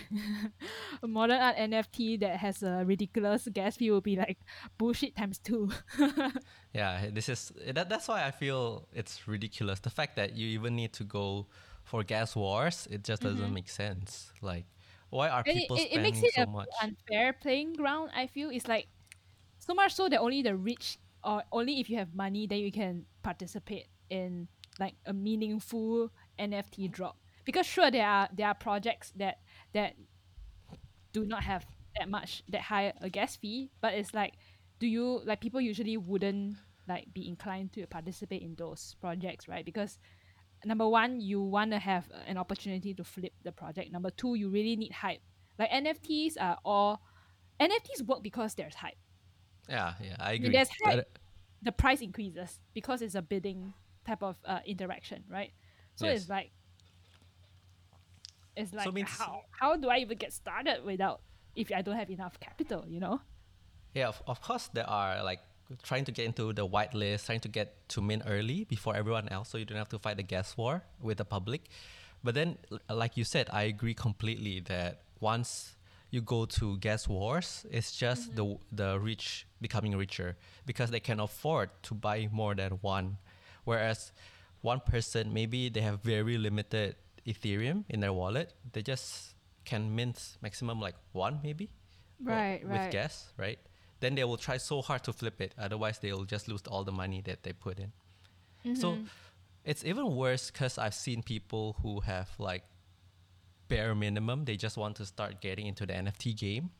a 1.02 1.08
modern 1.08 1.42
art 1.42 1.58
NFT 1.58 2.20
that 2.20 2.38
has 2.38 2.62
a 2.62 2.84
ridiculous 2.86 3.48
gas 3.52 3.78
fee 3.78 3.90
will 3.90 4.02
be 4.02 4.16
like 4.16 4.38
bullshit 4.78 5.16
times 5.16 5.40
two. 5.40 5.72
yeah, 6.74 7.08
this 7.12 7.30
is 7.30 7.52
that, 7.66 7.90
that's 7.90 8.08
why 8.08 8.24
I 8.24 8.30
feel 8.30 8.88
it's 8.94 9.28
ridiculous. 9.28 9.80
The 9.80 9.90
fact 9.90 10.16
that 10.18 10.36
you 10.36 10.48
even 10.50 10.76
need 10.76 10.94
to 10.94 11.04
go 11.04 11.48
for 11.84 12.04
gas 12.04 12.36
wars, 12.36 12.88
it 12.92 13.04
just 13.04 13.24
doesn't 13.24 13.42
mm-hmm. 13.44 13.54
make 13.56 13.70
sense. 13.70 14.32
Like 14.44 14.66
why 15.10 15.30
are 15.30 15.44
people 15.44 15.78
it, 15.78 15.92
it, 15.92 15.94
it 15.94 16.02
makes 16.02 16.22
it 16.22 16.34
so 16.34 16.44
a 16.44 16.48
much? 16.48 16.68
unfair 16.82 17.34
playing 17.34 17.74
ground. 17.74 18.12
I 18.16 18.28
feel 18.28 18.50
it's 18.50 18.68
like 18.68 18.88
so 19.60 19.74
much 19.74 19.96
so 19.96 20.10
that 20.10 20.20
only 20.20 20.42
the 20.42 20.56
rich 20.56 21.00
or 21.24 21.44
only 21.52 21.80
if 21.80 21.90
you 21.90 21.98
have 21.98 22.14
money 22.14 22.48
then 22.48 22.60
you 22.60 22.72
can 22.72 23.06
participate 23.24 23.88
in 24.10 24.48
like 24.80 24.96
a 25.06 25.14
meaningful 25.14 26.12
NFT 26.40 26.92
drop. 26.92 27.18
Because 27.46 27.66
sure 27.66 27.90
there 27.90 28.06
are 28.06 28.30
there 28.34 28.48
are 28.48 28.56
projects 28.56 29.12
that 29.16 29.40
that 29.74 29.96
do 31.14 31.26
not 31.26 31.44
have 31.44 31.66
that 31.98 32.10
much 32.10 32.44
that 32.50 32.62
high 32.62 32.94
a 33.02 33.10
gas 33.10 33.36
fee, 33.36 33.72
but 33.82 33.94
it's 33.94 34.14
like 34.14 34.34
do 34.80 34.88
you 34.88 35.22
like 35.26 35.42
people 35.42 35.62
usually 35.62 35.98
wouldn't 35.98 36.58
like 36.88 37.14
be 37.14 37.28
inclined 37.28 37.74
to 37.74 37.86
participate 37.88 38.42
in 38.42 38.56
those 38.56 38.96
projects, 39.02 39.48
right? 39.48 39.66
Because 39.66 39.98
number 40.66 40.88
one, 40.88 41.22
you 41.22 41.42
want 41.42 41.72
to 41.72 41.80
have 41.80 42.06
an 42.28 42.38
opportunity 42.38 42.94
to 42.94 43.04
flip 43.04 43.34
the 43.44 43.52
project. 43.52 43.92
Number 43.92 44.10
two, 44.10 44.36
you 44.36 44.50
really 44.50 44.76
need 44.76 44.92
hype. 44.92 45.22
Like 45.60 45.70
NFTs 45.72 46.34
are 46.40 46.58
all 46.64 47.02
NFTs 47.60 48.06
work 48.06 48.24
because 48.24 48.56
there's 48.56 48.76
hype. 48.76 48.98
Yeah, 49.70 49.94
yeah, 50.02 50.16
I 50.20 50.34
agree. 50.34 50.46
When 50.46 50.52
there's 50.54 50.70
hype, 50.84 51.20
the 51.62 51.72
price 51.72 52.02
increases 52.02 52.60
because 52.74 53.02
it's 53.02 53.16
a 53.16 53.22
bidding 53.22 53.74
type 54.06 54.24
of 54.24 54.38
uh, 54.46 54.60
interaction, 54.66 55.24
right? 55.30 55.52
So 55.96 56.06
yes. 56.06 56.22
it's 56.22 56.30
like 56.30 56.52
it's 58.56 58.74
like 58.74 58.86
so 58.86 58.92
means, 58.92 59.10
how 59.10 59.42
how 59.52 59.76
do 59.76 59.90
I 59.90 59.98
even 59.98 60.18
get 60.18 60.34
started 60.34 60.84
without 60.86 61.22
if 61.56 61.72
I 61.72 61.82
don't 61.82 61.96
have 61.96 62.10
enough 62.10 62.40
capital, 62.40 62.86
you 62.88 63.00
know? 63.00 63.20
Yeah, 63.94 64.10
of, 64.10 64.22
of 64.28 64.42
course 64.42 64.70
there 64.74 64.88
are 64.88 65.24
like 65.24 65.40
trying 65.84 66.06
to 66.06 66.12
get 66.12 66.26
into 66.26 66.54
the 66.54 66.68
whitelist, 66.68 67.26
trying 67.26 67.40
to 67.42 67.48
get 67.48 67.88
to 67.90 68.02
mint 68.02 68.24
early 68.26 68.66
before 68.66 68.96
everyone 68.96 69.28
else, 69.30 69.50
so 69.50 69.58
you 69.58 69.66
don't 69.66 69.78
have 69.78 69.90
to 69.90 70.00
fight 70.00 70.18
the 70.18 70.24
gas 70.24 70.56
war 70.58 70.84
with 71.02 71.18
the 71.18 71.26
public. 71.26 71.70
But 72.24 72.36
then, 72.36 72.58
like 72.90 73.18
you 73.18 73.24
said, 73.24 73.50
I 73.52 73.64
agree 73.64 73.94
completely 73.94 74.60
that 74.62 75.02
once 75.20 75.76
you 76.10 76.22
go 76.22 76.46
to 76.46 76.78
gas 76.78 77.08
wars, 77.08 77.66
it's 77.70 77.92
just 77.96 78.34
mm-hmm. 78.34 78.58
the 78.72 78.84
the 78.84 79.00
rich 79.00 79.46
becoming 79.62 79.96
richer 79.96 80.38
because 80.66 80.90
they 80.90 81.00
can 81.00 81.20
afford 81.20 81.70
to 81.84 81.94
buy 81.94 82.30
more 82.32 82.56
than 82.56 82.80
one, 82.82 83.18
whereas 83.66 84.12
one 84.62 84.80
person 84.80 85.34
maybe 85.34 85.70
they 85.70 85.82
have 85.82 86.02
very 86.02 86.38
limited 86.38 86.96
Ethereum 87.26 87.84
in 87.90 88.00
their 88.00 88.14
wallet, 88.14 88.54
they 88.72 88.82
just 88.82 89.36
can 89.66 89.94
mint 89.94 90.38
maximum 90.42 90.80
like 90.80 90.96
one 91.12 91.40
maybe, 91.44 91.70
right, 92.24 92.64
with 92.64 92.72
right. 92.72 92.92
gas, 92.92 93.34
right? 93.38 93.60
Then 94.00 94.16
they 94.16 94.24
will 94.24 94.38
try 94.38 94.58
so 94.58 94.82
hard 94.82 95.04
to 95.04 95.14
flip 95.14 95.42
it. 95.42 95.54
Otherwise, 95.58 96.00
they'll 96.00 96.26
just 96.26 96.48
lose 96.48 96.62
all 96.68 96.84
the 96.84 96.92
money 96.92 97.22
that 97.26 97.44
they 97.44 97.54
put 97.54 97.80
in. 97.80 97.92
Mm-hmm. 98.66 98.76
So 98.76 98.98
it's 99.64 99.84
even 99.84 100.16
worse 100.16 100.52
because 100.52 100.78
I've 100.78 100.94
seen 100.94 101.24
people 101.24 101.76
who 101.82 102.02
have 102.02 102.30
like 102.40 102.64
bare 103.68 103.96
minimum. 103.96 104.46
They 104.46 104.56
just 104.56 104.78
want 104.78 104.96
to 104.98 105.06
start 105.06 105.42
getting 105.42 105.68
into 105.68 105.86
the 105.86 105.94
NFT 105.94 106.38
game, 106.38 106.72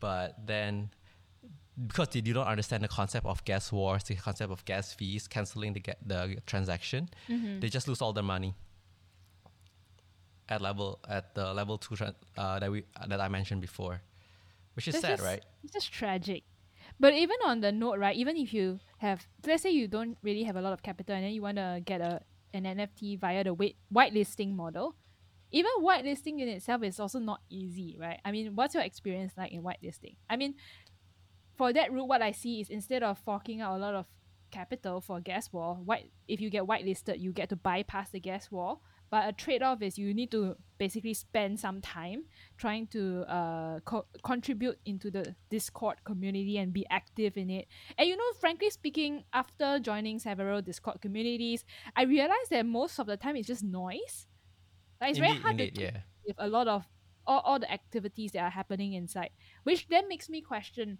but 0.00 0.34
then 0.46 0.90
because 1.86 2.08
they 2.08 2.20
do 2.20 2.34
not 2.34 2.48
understand 2.48 2.82
the 2.82 2.88
concept 2.88 3.24
of 3.24 3.44
gas 3.44 3.70
wars, 3.70 4.04
the 4.04 4.16
concept 4.16 4.52
of 4.52 4.64
gas 4.64 4.92
fees, 4.92 5.28
canceling 5.28 5.74
the 5.74 5.82
the 6.04 6.36
transaction, 6.46 7.08
mm-hmm. 7.28 7.60
they 7.60 7.68
just 7.68 7.86
lose 7.88 8.02
all 8.02 8.12
their 8.12 8.24
money 8.24 8.54
at 10.48 10.60
level 10.60 10.98
at 11.08 11.34
the 11.34 11.52
level 11.52 11.78
two 11.78 11.94
uh, 12.36 12.58
that 12.58 12.70
we 12.70 12.84
that 13.06 13.20
I 13.20 13.28
mentioned 13.28 13.60
before 13.60 14.00
which 14.78 14.86
is 14.86 15.00
sad, 15.00 15.18
right? 15.20 15.44
It's 15.64 15.72
just 15.72 15.92
tragic. 15.92 16.44
But 17.00 17.12
even 17.12 17.34
on 17.44 17.60
the 17.62 17.72
note, 17.72 17.98
right? 17.98 18.14
Even 18.14 18.36
if 18.36 18.54
you 18.54 18.78
have, 18.98 19.26
let's 19.44 19.64
say 19.64 19.70
you 19.70 19.88
don't 19.88 20.16
really 20.22 20.44
have 20.44 20.54
a 20.54 20.62
lot 20.62 20.72
of 20.72 20.84
capital, 20.84 21.16
and 21.16 21.24
then 21.24 21.32
you 21.32 21.42
want 21.42 21.56
to 21.56 21.82
get 21.84 22.00
a 22.00 22.20
an 22.54 22.62
NFT 22.62 23.18
via 23.18 23.42
the 23.42 23.52
wait, 23.52 23.76
whitelisting 23.92 24.54
model, 24.54 24.94
even 25.50 25.72
whitelisting 25.82 26.38
in 26.38 26.46
itself 26.46 26.84
is 26.84 27.00
also 27.00 27.18
not 27.18 27.40
easy, 27.50 27.96
right? 27.98 28.20
I 28.24 28.30
mean, 28.30 28.54
what's 28.54 28.72
your 28.72 28.84
experience 28.84 29.32
like 29.36 29.50
in 29.50 29.64
whitelisting? 29.64 30.14
I 30.30 30.36
mean, 30.36 30.54
for 31.56 31.72
that 31.72 31.92
route, 31.92 32.06
what 32.06 32.22
I 32.22 32.30
see 32.30 32.60
is 32.60 32.70
instead 32.70 33.02
of 33.02 33.18
forking 33.18 33.60
out 33.60 33.76
a 33.76 33.82
lot 33.82 33.96
of 33.96 34.06
capital 34.52 35.00
for 35.00 35.20
gas 35.20 35.52
war, 35.52 35.74
white 35.74 36.12
if 36.28 36.40
you 36.40 36.50
get 36.50 36.62
whitelisted, 36.62 37.18
you 37.18 37.32
get 37.32 37.48
to 37.48 37.56
bypass 37.56 38.10
the 38.10 38.20
gas 38.20 38.48
war 38.48 38.78
but 39.10 39.28
a 39.28 39.32
trade-off 39.32 39.82
is 39.82 39.98
you 39.98 40.12
need 40.12 40.30
to 40.30 40.56
basically 40.78 41.14
spend 41.14 41.58
some 41.58 41.80
time 41.80 42.24
trying 42.56 42.86
to 42.86 43.22
uh, 43.22 43.80
co- 43.80 44.06
contribute 44.22 44.78
into 44.84 45.10
the 45.10 45.34
discord 45.50 45.96
community 46.04 46.58
and 46.58 46.72
be 46.72 46.86
active 46.90 47.36
in 47.36 47.50
it. 47.50 47.66
And 47.96 48.08
you 48.08 48.16
know 48.16 48.32
frankly 48.38 48.70
speaking 48.70 49.24
after 49.32 49.78
joining 49.78 50.18
several 50.18 50.62
discord 50.62 51.00
communities 51.00 51.64
i 51.96 52.02
realized 52.02 52.50
that 52.50 52.64
most 52.66 52.98
of 52.98 53.06
the 53.06 53.16
time 53.16 53.36
it's 53.36 53.46
just 53.46 53.64
noise. 53.64 54.26
Like 55.00 55.10
it's 55.10 55.18
indeed, 55.18 55.30
very 55.30 55.42
hard 55.42 55.60
indeed, 55.60 55.74
to 55.76 55.82
yeah. 55.82 55.96
with 56.26 56.36
a 56.38 56.48
lot 56.48 56.68
of 56.68 56.84
all, 57.26 57.40
all 57.40 57.58
the 57.58 57.70
activities 57.70 58.32
that 58.32 58.40
are 58.40 58.50
happening 58.50 58.92
inside 58.94 59.30
which 59.64 59.88
then 59.88 60.08
makes 60.08 60.28
me 60.28 60.40
question 60.40 60.98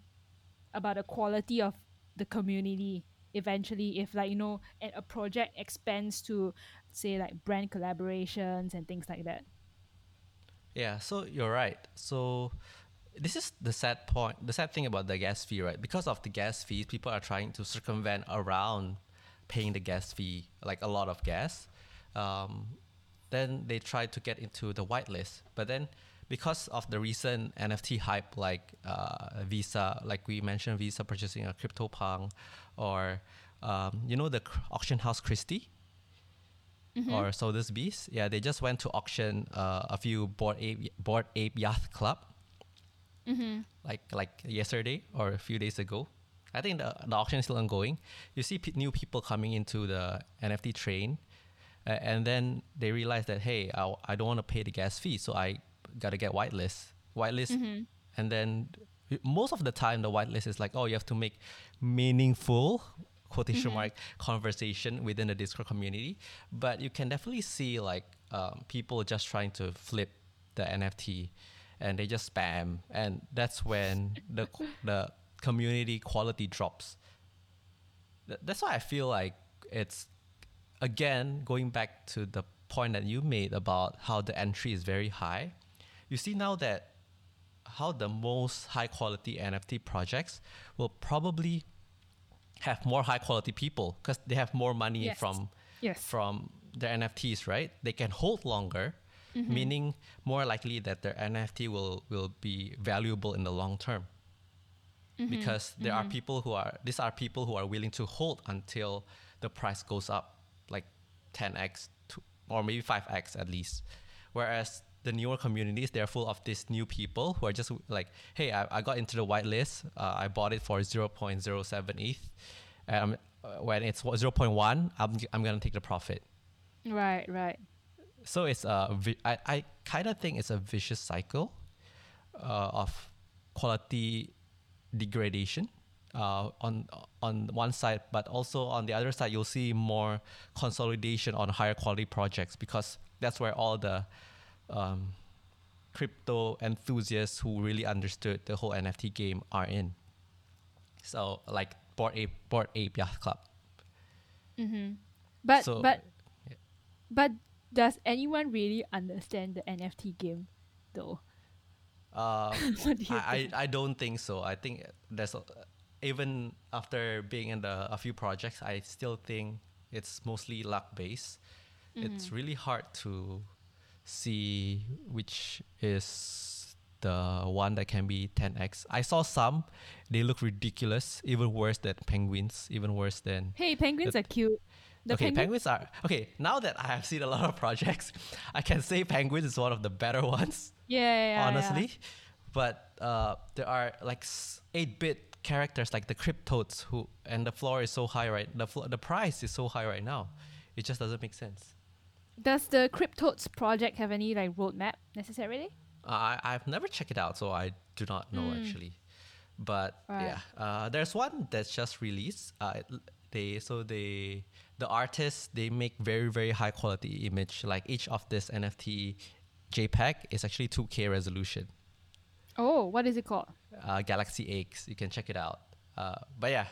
about 0.74 0.96
the 0.96 1.02
quality 1.02 1.60
of 1.62 1.74
the 2.16 2.24
community 2.24 3.04
eventually 3.34 4.00
if 4.00 4.14
like 4.14 4.30
you 4.30 4.36
know 4.36 4.60
a 4.94 5.02
project 5.02 5.52
expands 5.56 6.22
to 6.22 6.54
say 6.92 7.18
like 7.18 7.44
brand 7.44 7.70
collaborations 7.70 8.74
and 8.74 8.86
things 8.88 9.06
like 9.08 9.24
that. 9.24 9.44
Yeah 10.74 10.98
so 10.98 11.24
you're 11.24 11.50
right. 11.50 11.78
So 11.94 12.52
this 13.20 13.36
is 13.36 13.52
the 13.60 13.72
sad 13.72 14.06
point 14.06 14.46
the 14.46 14.52
sad 14.52 14.72
thing 14.72 14.86
about 14.86 15.06
the 15.06 15.18
gas 15.18 15.44
fee 15.44 15.62
right? 15.62 15.80
Because 15.80 16.06
of 16.06 16.22
the 16.22 16.28
gas 16.28 16.64
fees 16.64 16.86
people 16.86 17.12
are 17.12 17.20
trying 17.20 17.52
to 17.52 17.64
circumvent 17.64 18.24
around 18.30 18.96
paying 19.48 19.72
the 19.72 19.80
gas 19.80 20.12
fee 20.12 20.48
like 20.64 20.78
a 20.82 20.88
lot 20.88 21.08
of 21.08 21.22
gas. 21.24 21.68
Um, 22.14 22.66
then 23.30 23.64
they 23.66 23.78
try 23.78 24.06
to 24.06 24.20
get 24.20 24.38
into 24.38 24.72
the 24.72 24.84
whitelist 24.84 25.42
but 25.54 25.68
then 25.68 25.88
because 26.28 26.68
of 26.68 26.88
the 26.90 27.00
recent 27.00 27.54
nft 27.56 27.98
hype 27.98 28.36
like 28.36 28.72
uh, 28.84 29.42
visa 29.46 30.00
like 30.04 30.26
we 30.28 30.40
mentioned 30.40 30.78
visa 30.78 31.04
purchasing 31.04 31.46
a 31.46 31.54
CryptoPunk 31.54 32.30
or 32.76 33.20
um, 33.62 34.02
you 34.06 34.16
know 34.16 34.28
the 34.28 34.42
auction 34.70 34.98
house 34.98 35.20
christie 35.20 35.68
mm-hmm. 36.98 37.12
or 37.12 37.72
beast. 37.72 38.08
Yeah, 38.12 38.28
they 38.28 38.40
just 38.40 38.62
went 38.62 38.80
to 38.80 38.90
auction 38.90 39.46
uh, 39.54 39.86
a 39.90 39.96
few 39.96 40.28
Bored 40.28 40.56
Ape 40.60 40.92
Bored 40.98 41.26
Ape 41.36 41.58
Yacht 41.58 41.92
Club. 41.92 42.18
Mm-hmm. 43.26 43.60
Like 43.84 44.00
like 44.12 44.30
yesterday 44.44 45.04
or 45.14 45.28
a 45.30 45.38
few 45.38 45.58
days 45.58 45.78
ago. 45.78 46.08
I 46.54 46.62
think 46.62 46.78
the, 46.78 46.94
the 47.06 47.14
auction 47.14 47.38
is 47.38 47.44
still 47.44 47.58
ongoing. 47.58 47.98
You 48.34 48.42
see 48.42 48.58
p- 48.58 48.72
new 48.74 48.90
people 48.90 49.20
coming 49.20 49.52
into 49.52 49.86
the 49.86 50.20
NFT 50.42 50.74
train, 50.74 51.18
uh, 51.86 51.90
and 51.90 52.24
then 52.24 52.62
they 52.76 52.90
realize 52.90 53.26
that 53.26 53.40
hey, 53.42 53.70
I, 53.74 53.94
I 54.06 54.16
don't 54.16 54.28
want 54.28 54.38
to 54.38 54.42
pay 54.42 54.62
the 54.62 54.70
gas 54.70 54.98
fee, 54.98 55.18
so 55.18 55.34
I 55.34 55.58
gotta 55.98 56.16
get 56.16 56.32
whitelist. 56.32 56.92
Whitelist, 57.16 57.52
mm-hmm. 57.52 57.82
and 58.16 58.32
then 58.32 58.68
most 59.24 59.52
of 59.52 59.64
the 59.64 59.72
time 59.72 60.02
the 60.02 60.10
whitelist 60.10 60.46
is 60.46 60.60
like, 60.60 60.72
oh, 60.74 60.84
you 60.84 60.94
have 60.94 61.06
to 61.06 61.14
make 61.14 61.38
meaningful 61.80 62.82
quotation 63.28 63.70
mm-hmm. 63.70 63.74
mark 63.74 63.92
conversation 64.18 65.04
within 65.04 65.28
the 65.28 65.34
Discord 65.34 65.68
community. 65.68 66.18
But 66.52 66.80
you 66.80 66.90
can 66.90 67.08
definitely 67.08 67.42
see 67.42 67.80
like 67.80 68.04
um, 68.32 68.64
people 68.68 69.02
just 69.04 69.26
trying 69.26 69.50
to 69.52 69.72
flip 69.72 70.10
the 70.54 70.64
NFT, 70.64 71.30
and 71.80 71.98
they 71.98 72.06
just 72.06 72.34
spam, 72.34 72.78
and 72.90 73.20
that's 73.32 73.64
when 73.64 74.16
the 74.32 74.48
the 74.84 75.08
community 75.40 75.98
quality 75.98 76.46
drops. 76.46 76.96
That's 78.42 78.60
why 78.60 78.74
I 78.74 78.78
feel 78.78 79.08
like 79.08 79.34
it's 79.70 80.06
again 80.82 81.42
going 81.44 81.70
back 81.70 82.06
to 82.08 82.26
the 82.26 82.44
point 82.68 82.92
that 82.92 83.04
you 83.04 83.22
made 83.22 83.52
about 83.52 83.96
how 84.00 84.20
the 84.20 84.38
entry 84.38 84.72
is 84.72 84.82
very 84.82 85.08
high. 85.08 85.54
You 86.08 86.16
see 86.16 86.34
now 86.34 86.56
that 86.56 86.90
how 87.64 87.92
the 87.92 88.08
most 88.08 88.66
high 88.68 88.86
quality 88.86 89.36
NFT 89.36 89.84
projects 89.84 90.40
will 90.76 90.88
probably 90.88 91.64
have 92.60 92.84
more 92.84 93.02
high 93.02 93.18
quality 93.18 93.52
people 93.52 93.98
because 94.02 94.18
they 94.26 94.34
have 94.34 94.52
more 94.54 94.74
money 94.74 95.04
yes. 95.04 95.18
from 95.18 95.50
yes. 95.80 96.02
from 96.02 96.50
their 96.76 96.96
NFTs, 96.96 97.46
right? 97.46 97.70
They 97.82 97.92
can 97.92 98.10
hold 98.10 98.44
longer, 98.44 98.94
mm-hmm. 99.36 99.52
meaning 99.52 99.94
more 100.24 100.44
likely 100.44 100.78
that 100.80 101.02
their 101.02 101.14
NFT 101.14 101.68
will 101.68 102.04
will 102.08 102.32
be 102.40 102.74
valuable 102.80 103.34
in 103.34 103.44
the 103.44 103.52
long 103.52 103.78
term. 103.78 104.06
Mm-hmm. 105.18 105.30
Because 105.30 105.74
there 105.78 105.92
mm-hmm. 105.92 106.06
are 106.06 106.10
people 106.10 106.40
who 106.42 106.52
are 106.52 106.78
these 106.84 107.00
are 107.00 107.10
people 107.10 107.46
who 107.46 107.54
are 107.54 107.66
willing 107.66 107.90
to 107.92 108.06
hold 108.06 108.42
until 108.46 109.04
the 109.40 109.50
price 109.50 109.82
goes 109.82 110.10
up 110.10 110.40
like 110.70 110.84
10x 111.34 111.88
to, 112.08 112.22
or 112.48 112.62
maybe 112.62 112.82
5x 112.82 113.38
at 113.38 113.48
least. 113.48 113.82
Whereas 114.32 114.82
the 115.08 115.12
newer 115.12 115.36
communities, 115.36 115.90
they're 115.90 116.06
full 116.06 116.26
of 116.28 116.42
these 116.44 116.68
new 116.68 116.84
people 116.84 117.34
who 117.34 117.46
are 117.46 117.52
just 117.52 117.72
like, 117.88 118.08
hey, 118.34 118.52
I, 118.52 118.78
I 118.78 118.82
got 118.82 118.98
into 118.98 119.16
the 119.16 119.24
whitelist. 119.24 119.84
Uh, 119.96 120.14
I 120.24 120.28
bought 120.28 120.52
it 120.52 120.62
for 120.62 120.80
0.07 120.80 122.10
ETH. 122.10 122.30
Um, 122.88 123.16
when 123.60 123.82
it's 123.82 124.02
0.1, 124.02 124.90
I'm, 124.98 125.12
I'm 125.32 125.42
going 125.42 125.58
to 125.58 125.60
take 125.60 125.72
the 125.72 125.80
profit. 125.80 126.22
Right, 126.86 127.24
right. 127.28 127.58
So 128.24 128.44
it's 128.44 128.64
a, 128.64 128.96
I, 129.24 129.38
I 129.46 129.64
kind 129.84 130.06
of 130.06 130.18
think 130.20 130.38
it's 130.38 130.50
a 130.50 130.58
vicious 130.58 131.00
cycle 131.00 131.52
uh, 132.34 132.82
of 132.82 133.10
quality 133.54 134.30
degradation. 134.96 135.68
Uh, 136.14 136.48
on 136.62 136.88
on 137.22 137.48
one 137.52 137.70
side, 137.70 138.00
but 138.10 138.26
also 138.28 138.64
on 138.64 138.86
the 138.86 138.94
other 138.94 139.12
side, 139.12 139.30
you'll 139.30 139.44
see 139.44 139.74
more 139.74 140.20
consolidation 140.58 141.34
on 141.34 141.50
higher 141.50 141.74
quality 141.74 142.06
projects 142.06 142.56
because 142.56 142.96
that's 143.20 143.38
where 143.38 143.54
all 143.54 143.76
the 143.76 144.06
um, 144.70 145.12
crypto 145.92 146.56
enthusiasts 146.62 147.40
who 147.40 147.60
really 147.60 147.84
understood 147.84 148.40
the 148.44 148.56
whole 148.56 148.70
NFT 148.70 149.12
game 149.12 149.42
are 149.52 149.66
in. 149.66 149.94
So 151.02 151.40
like 151.48 151.74
Bored 151.96 152.12
Ape, 152.16 152.34
Bored 152.48 152.68
Ape 152.74 152.96
Yacht 152.96 153.20
Club. 153.20 153.38
Mm-hmm. 154.58 154.92
But 155.44 155.64
so, 155.64 155.80
but 155.82 156.02
But 157.10 157.32
does 157.72 157.98
anyone 158.04 158.50
really 158.50 158.84
understand 158.92 159.54
the 159.54 159.62
NFT 159.62 160.18
game, 160.18 160.46
though? 160.94 161.20
Um, 162.10 162.74
do 162.74 163.04
I, 163.10 163.48
I, 163.52 163.62
I 163.62 163.66
don't 163.66 163.94
think 163.94 164.18
so. 164.18 164.40
I 164.40 164.56
think 164.56 164.82
there's 165.10 165.34
a, 165.34 165.42
even 166.02 166.52
after 166.72 167.22
being 167.22 167.50
in 167.50 167.60
the, 167.60 167.86
a 167.92 167.98
few 167.98 168.12
projects, 168.12 168.60
I 168.62 168.80
still 168.80 169.20
think 169.22 169.58
it's 169.92 170.22
mostly 170.24 170.62
luck 170.64 170.96
based. 170.96 171.38
Mm-hmm. 171.94 172.06
It's 172.06 172.32
really 172.32 172.54
hard 172.54 172.84
to 173.04 173.42
see 174.08 174.84
which 175.10 175.62
is 175.80 176.76
the 177.00 177.42
one 177.44 177.74
that 177.76 177.86
can 177.86 178.06
be 178.06 178.30
10x. 178.34 178.86
I 178.90 179.02
saw 179.02 179.22
some, 179.22 179.64
they 180.10 180.22
look 180.22 180.42
ridiculous, 180.42 181.20
even 181.24 181.52
worse 181.52 181.78
than 181.78 181.94
penguins, 182.06 182.66
even 182.70 182.94
worse 182.94 183.20
than. 183.20 183.52
Hey, 183.54 183.76
penguins 183.76 184.14
the, 184.14 184.20
are 184.20 184.22
cute. 184.24 184.60
The 185.06 185.14
okay, 185.14 185.30
penguins 185.30 185.66
are 185.66 185.88
okay. 186.04 186.28
Now 186.38 186.58
that 186.60 186.78
I 186.78 186.88
have 186.88 187.06
seen 187.06 187.22
a 187.22 187.26
lot 187.26 187.44
of 187.44 187.56
projects, 187.56 188.12
I 188.54 188.62
can 188.62 188.82
say 188.82 189.04
penguins 189.04 189.46
is 189.46 189.56
one 189.56 189.72
of 189.72 189.82
the 189.82 189.90
better 189.90 190.22
ones. 190.38 190.72
Yeah, 190.86 191.00
yeah, 191.00 191.34
yeah 191.34 191.48
honestly. 191.48 191.86
Yeah. 191.86 192.08
But 192.52 192.90
uh, 193.00 193.36
there 193.54 193.68
are 193.68 193.92
like 194.02 194.24
eight-bit 194.74 195.36
characters 195.42 195.92
like 195.92 196.08
the 196.08 196.14
CrypToadz 196.14 196.84
who, 196.84 197.08
and 197.24 197.46
the 197.46 197.52
floor 197.52 197.82
is 197.82 197.90
so 197.90 198.06
high 198.06 198.28
right. 198.28 198.48
The 198.56 198.66
flo- 198.66 198.88
the 198.88 198.98
price 198.98 199.42
is 199.42 199.50
so 199.50 199.68
high 199.68 199.86
right 199.86 200.02
now. 200.02 200.30
It 200.76 200.84
just 200.84 200.98
doesn't 201.00 201.22
make 201.22 201.34
sense. 201.34 201.74
Does 202.40 202.68
the 202.68 202.88
CrypToadz 202.92 203.50
project 203.52 203.96
have 203.96 204.12
any 204.12 204.34
like 204.34 204.54
roadmap 204.56 204.94
necessarily? 205.16 205.70
Uh, 206.04 206.10
I 206.10 206.40
I've 206.44 206.66
never 206.66 206.86
checked 206.88 207.10
it 207.10 207.18
out, 207.18 207.36
so 207.36 207.50
I 207.50 207.72
do 207.96 208.04
not 208.08 208.32
know 208.32 208.42
mm. 208.42 208.60
actually. 208.60 208.92
But 209.58 210.02
right. 210.08 210.22
yeah, 210.24 210.38
uh, 210.56 210.88
there's 210.88 211.14
one 211.14 211.48
that's 211.50 211.74
just 211.74 212.00
released. 212.00 212.52
Uh, 212.60 212.74
they 213.30 213.58
so 213.58 213.82
they 213.82 214.44
the 214.78 214.86
artists 214.86 215.48
they 215.52 215.68
make 215.68 215.94
very 215.98 216.28
very 216.28 216.52
high 216.52 216.70
quality 216.70 217.26
image. 217.26 217.64
Like 217.64 217.84
each 217.86 218.08
of 218.08 218.28
this 218.28 218.50
NFT 218.50 219.16
JPEG 219.72 220.14
is 220.30 220.44
actually 220.44 220.68
2K 220.68 221.10
resolution. 221.10 221.68
Oh, 222.56 222.86
what 222.86 223.06
is 223.06 223.16
it 223.16 223.24
called? 223.24 223.48
Uh, 223.84 224.02
Galaxy 224.02 224.60
Eggs. 224.60 224.84
You 224.88 224.96
can 224.96 225.10
check 225.10 225.30
it 225.30 225.36
out. 225.36 225.60
Uh, 225.96 226.14
but 226.38 226.50
yeah, 226.50 226.66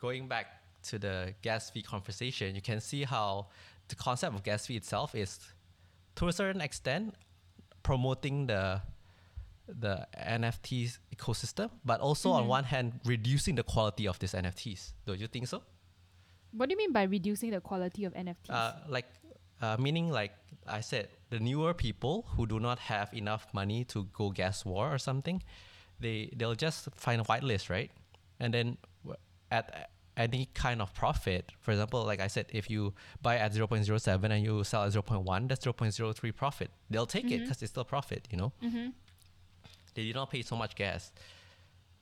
going 0.00 0.26
back 0.26 0.46
to 0.84 0.98
the 0.98 1.34
gas 1.42 1.70
fee 1.70 1.82
conversation, 1.82 2.54
you 2.54 2.62
can 2.62 2.80
see 2.80 3.04
how 3.04 3.48
the 3.90 3.96
concept 3.96 4.34
of 4.34 4.42
gas 4.42 4.66
fee 4.66 4.76
itself 4.76 5.14
is, 5.14 5.38
to 6.16 6.28
a 6.28 6.32
certain 6.32 6.60
extent, 6.60 7.14
promoting 7.82 8.46
the 8.46 8.82
the 9.78 10.06
NFT 10.18 10.98
ecosystem, 11.14 11.70
but 11.84 12.00
also 12.00 12.30
mm-hmm. 12.30 12.42
on 12.42 12.48
one 12.48 12.64
hand 12.64 13.00
reducing 13.04 13.54
the 13.54 13.62
quality 13.62 14.08
of 14.08 14.18
these 14.18 14.32
NFTs. 14.32 14.94
Don't 15.06 15.20
you 15.20 15.28
think 15.28 15.46
so? 15.46 15.62
What 16.52 16.68
do 16.68 16.72
you 16.72 16.78
mean 16.78 16.92
by 16.92 17.04
reducing 17.04 17.50
the 17.50 17.60
quality 17.60 18.04
of 18.04 18.12
NFTs? 18.14 18.50
Uh, 18.50 18.72
like, 18.88 19.06
uh, 19.62 19.76
meaning 19.78 20.10
like 20.10 20.32
I 20.66 20.80
said, 20.80 21.08
the 21.30 21.38
newer 21.38 21.72
people 21.74 22.26
who 22.34 22.46
do 22.46 22.58
not 22.58 22.78
have 22.80 23.14
enough 23.14 23.46
money 23.52 23.84
to 23.84 24.08
go 24.12 24.30
gas 24.30 24.64
war 24.64 24.92
or 24.92 24.98
something, 24.98 25.42
they 26.00 26.30
they'll 26.36 26.56
just 26.56 26.88
find 26.96 27.20
a 27.20 27.24
whitelist, 27.24 27.70
right? 27.70 27.90
And 28.40 28.52
then 28.52 28.78
at 29.50 29.90
any 30.20 30.48
kind 30.54 30.80
of 30.82 30.92
profit, 30.94 31.52
for 31.60 31.70
example, 31.72 32.04
like 32.04 32.20
I 32.20 32.26
said, 32.26 32.46
if 32.50 32.70
you 32.70 32.94
buy 33.22 33.36
at 33.36 33.52
0.07 33.52 34.30
and 34.30 34.44
you 34.44 34.64
sell 34.64 34.84
at 34.84 34.92
0.1, 34.92 35.48
that's 35.48 35.64
0.03 35.64 36.34
profit. 36.34 36.70
They'll 36.90 37.06
take 37.06 37.26
mm-hmm. 37.26 37.34
it 37.34 37.40
because 37.40 37.62
it's 37.62 37.72
still 37.72 37.84
profit, 37.84 38.28
you 38.30 38.36
know? 38.36 38.52
Mm-hmm. 38.62 38.88
They 39.94 40.04
did 40.04 40.14
not 40.14 40.30
pay 40.30 40.42
so 40.42 40.56
much 40.56 40.74
gas. 40.74 41.12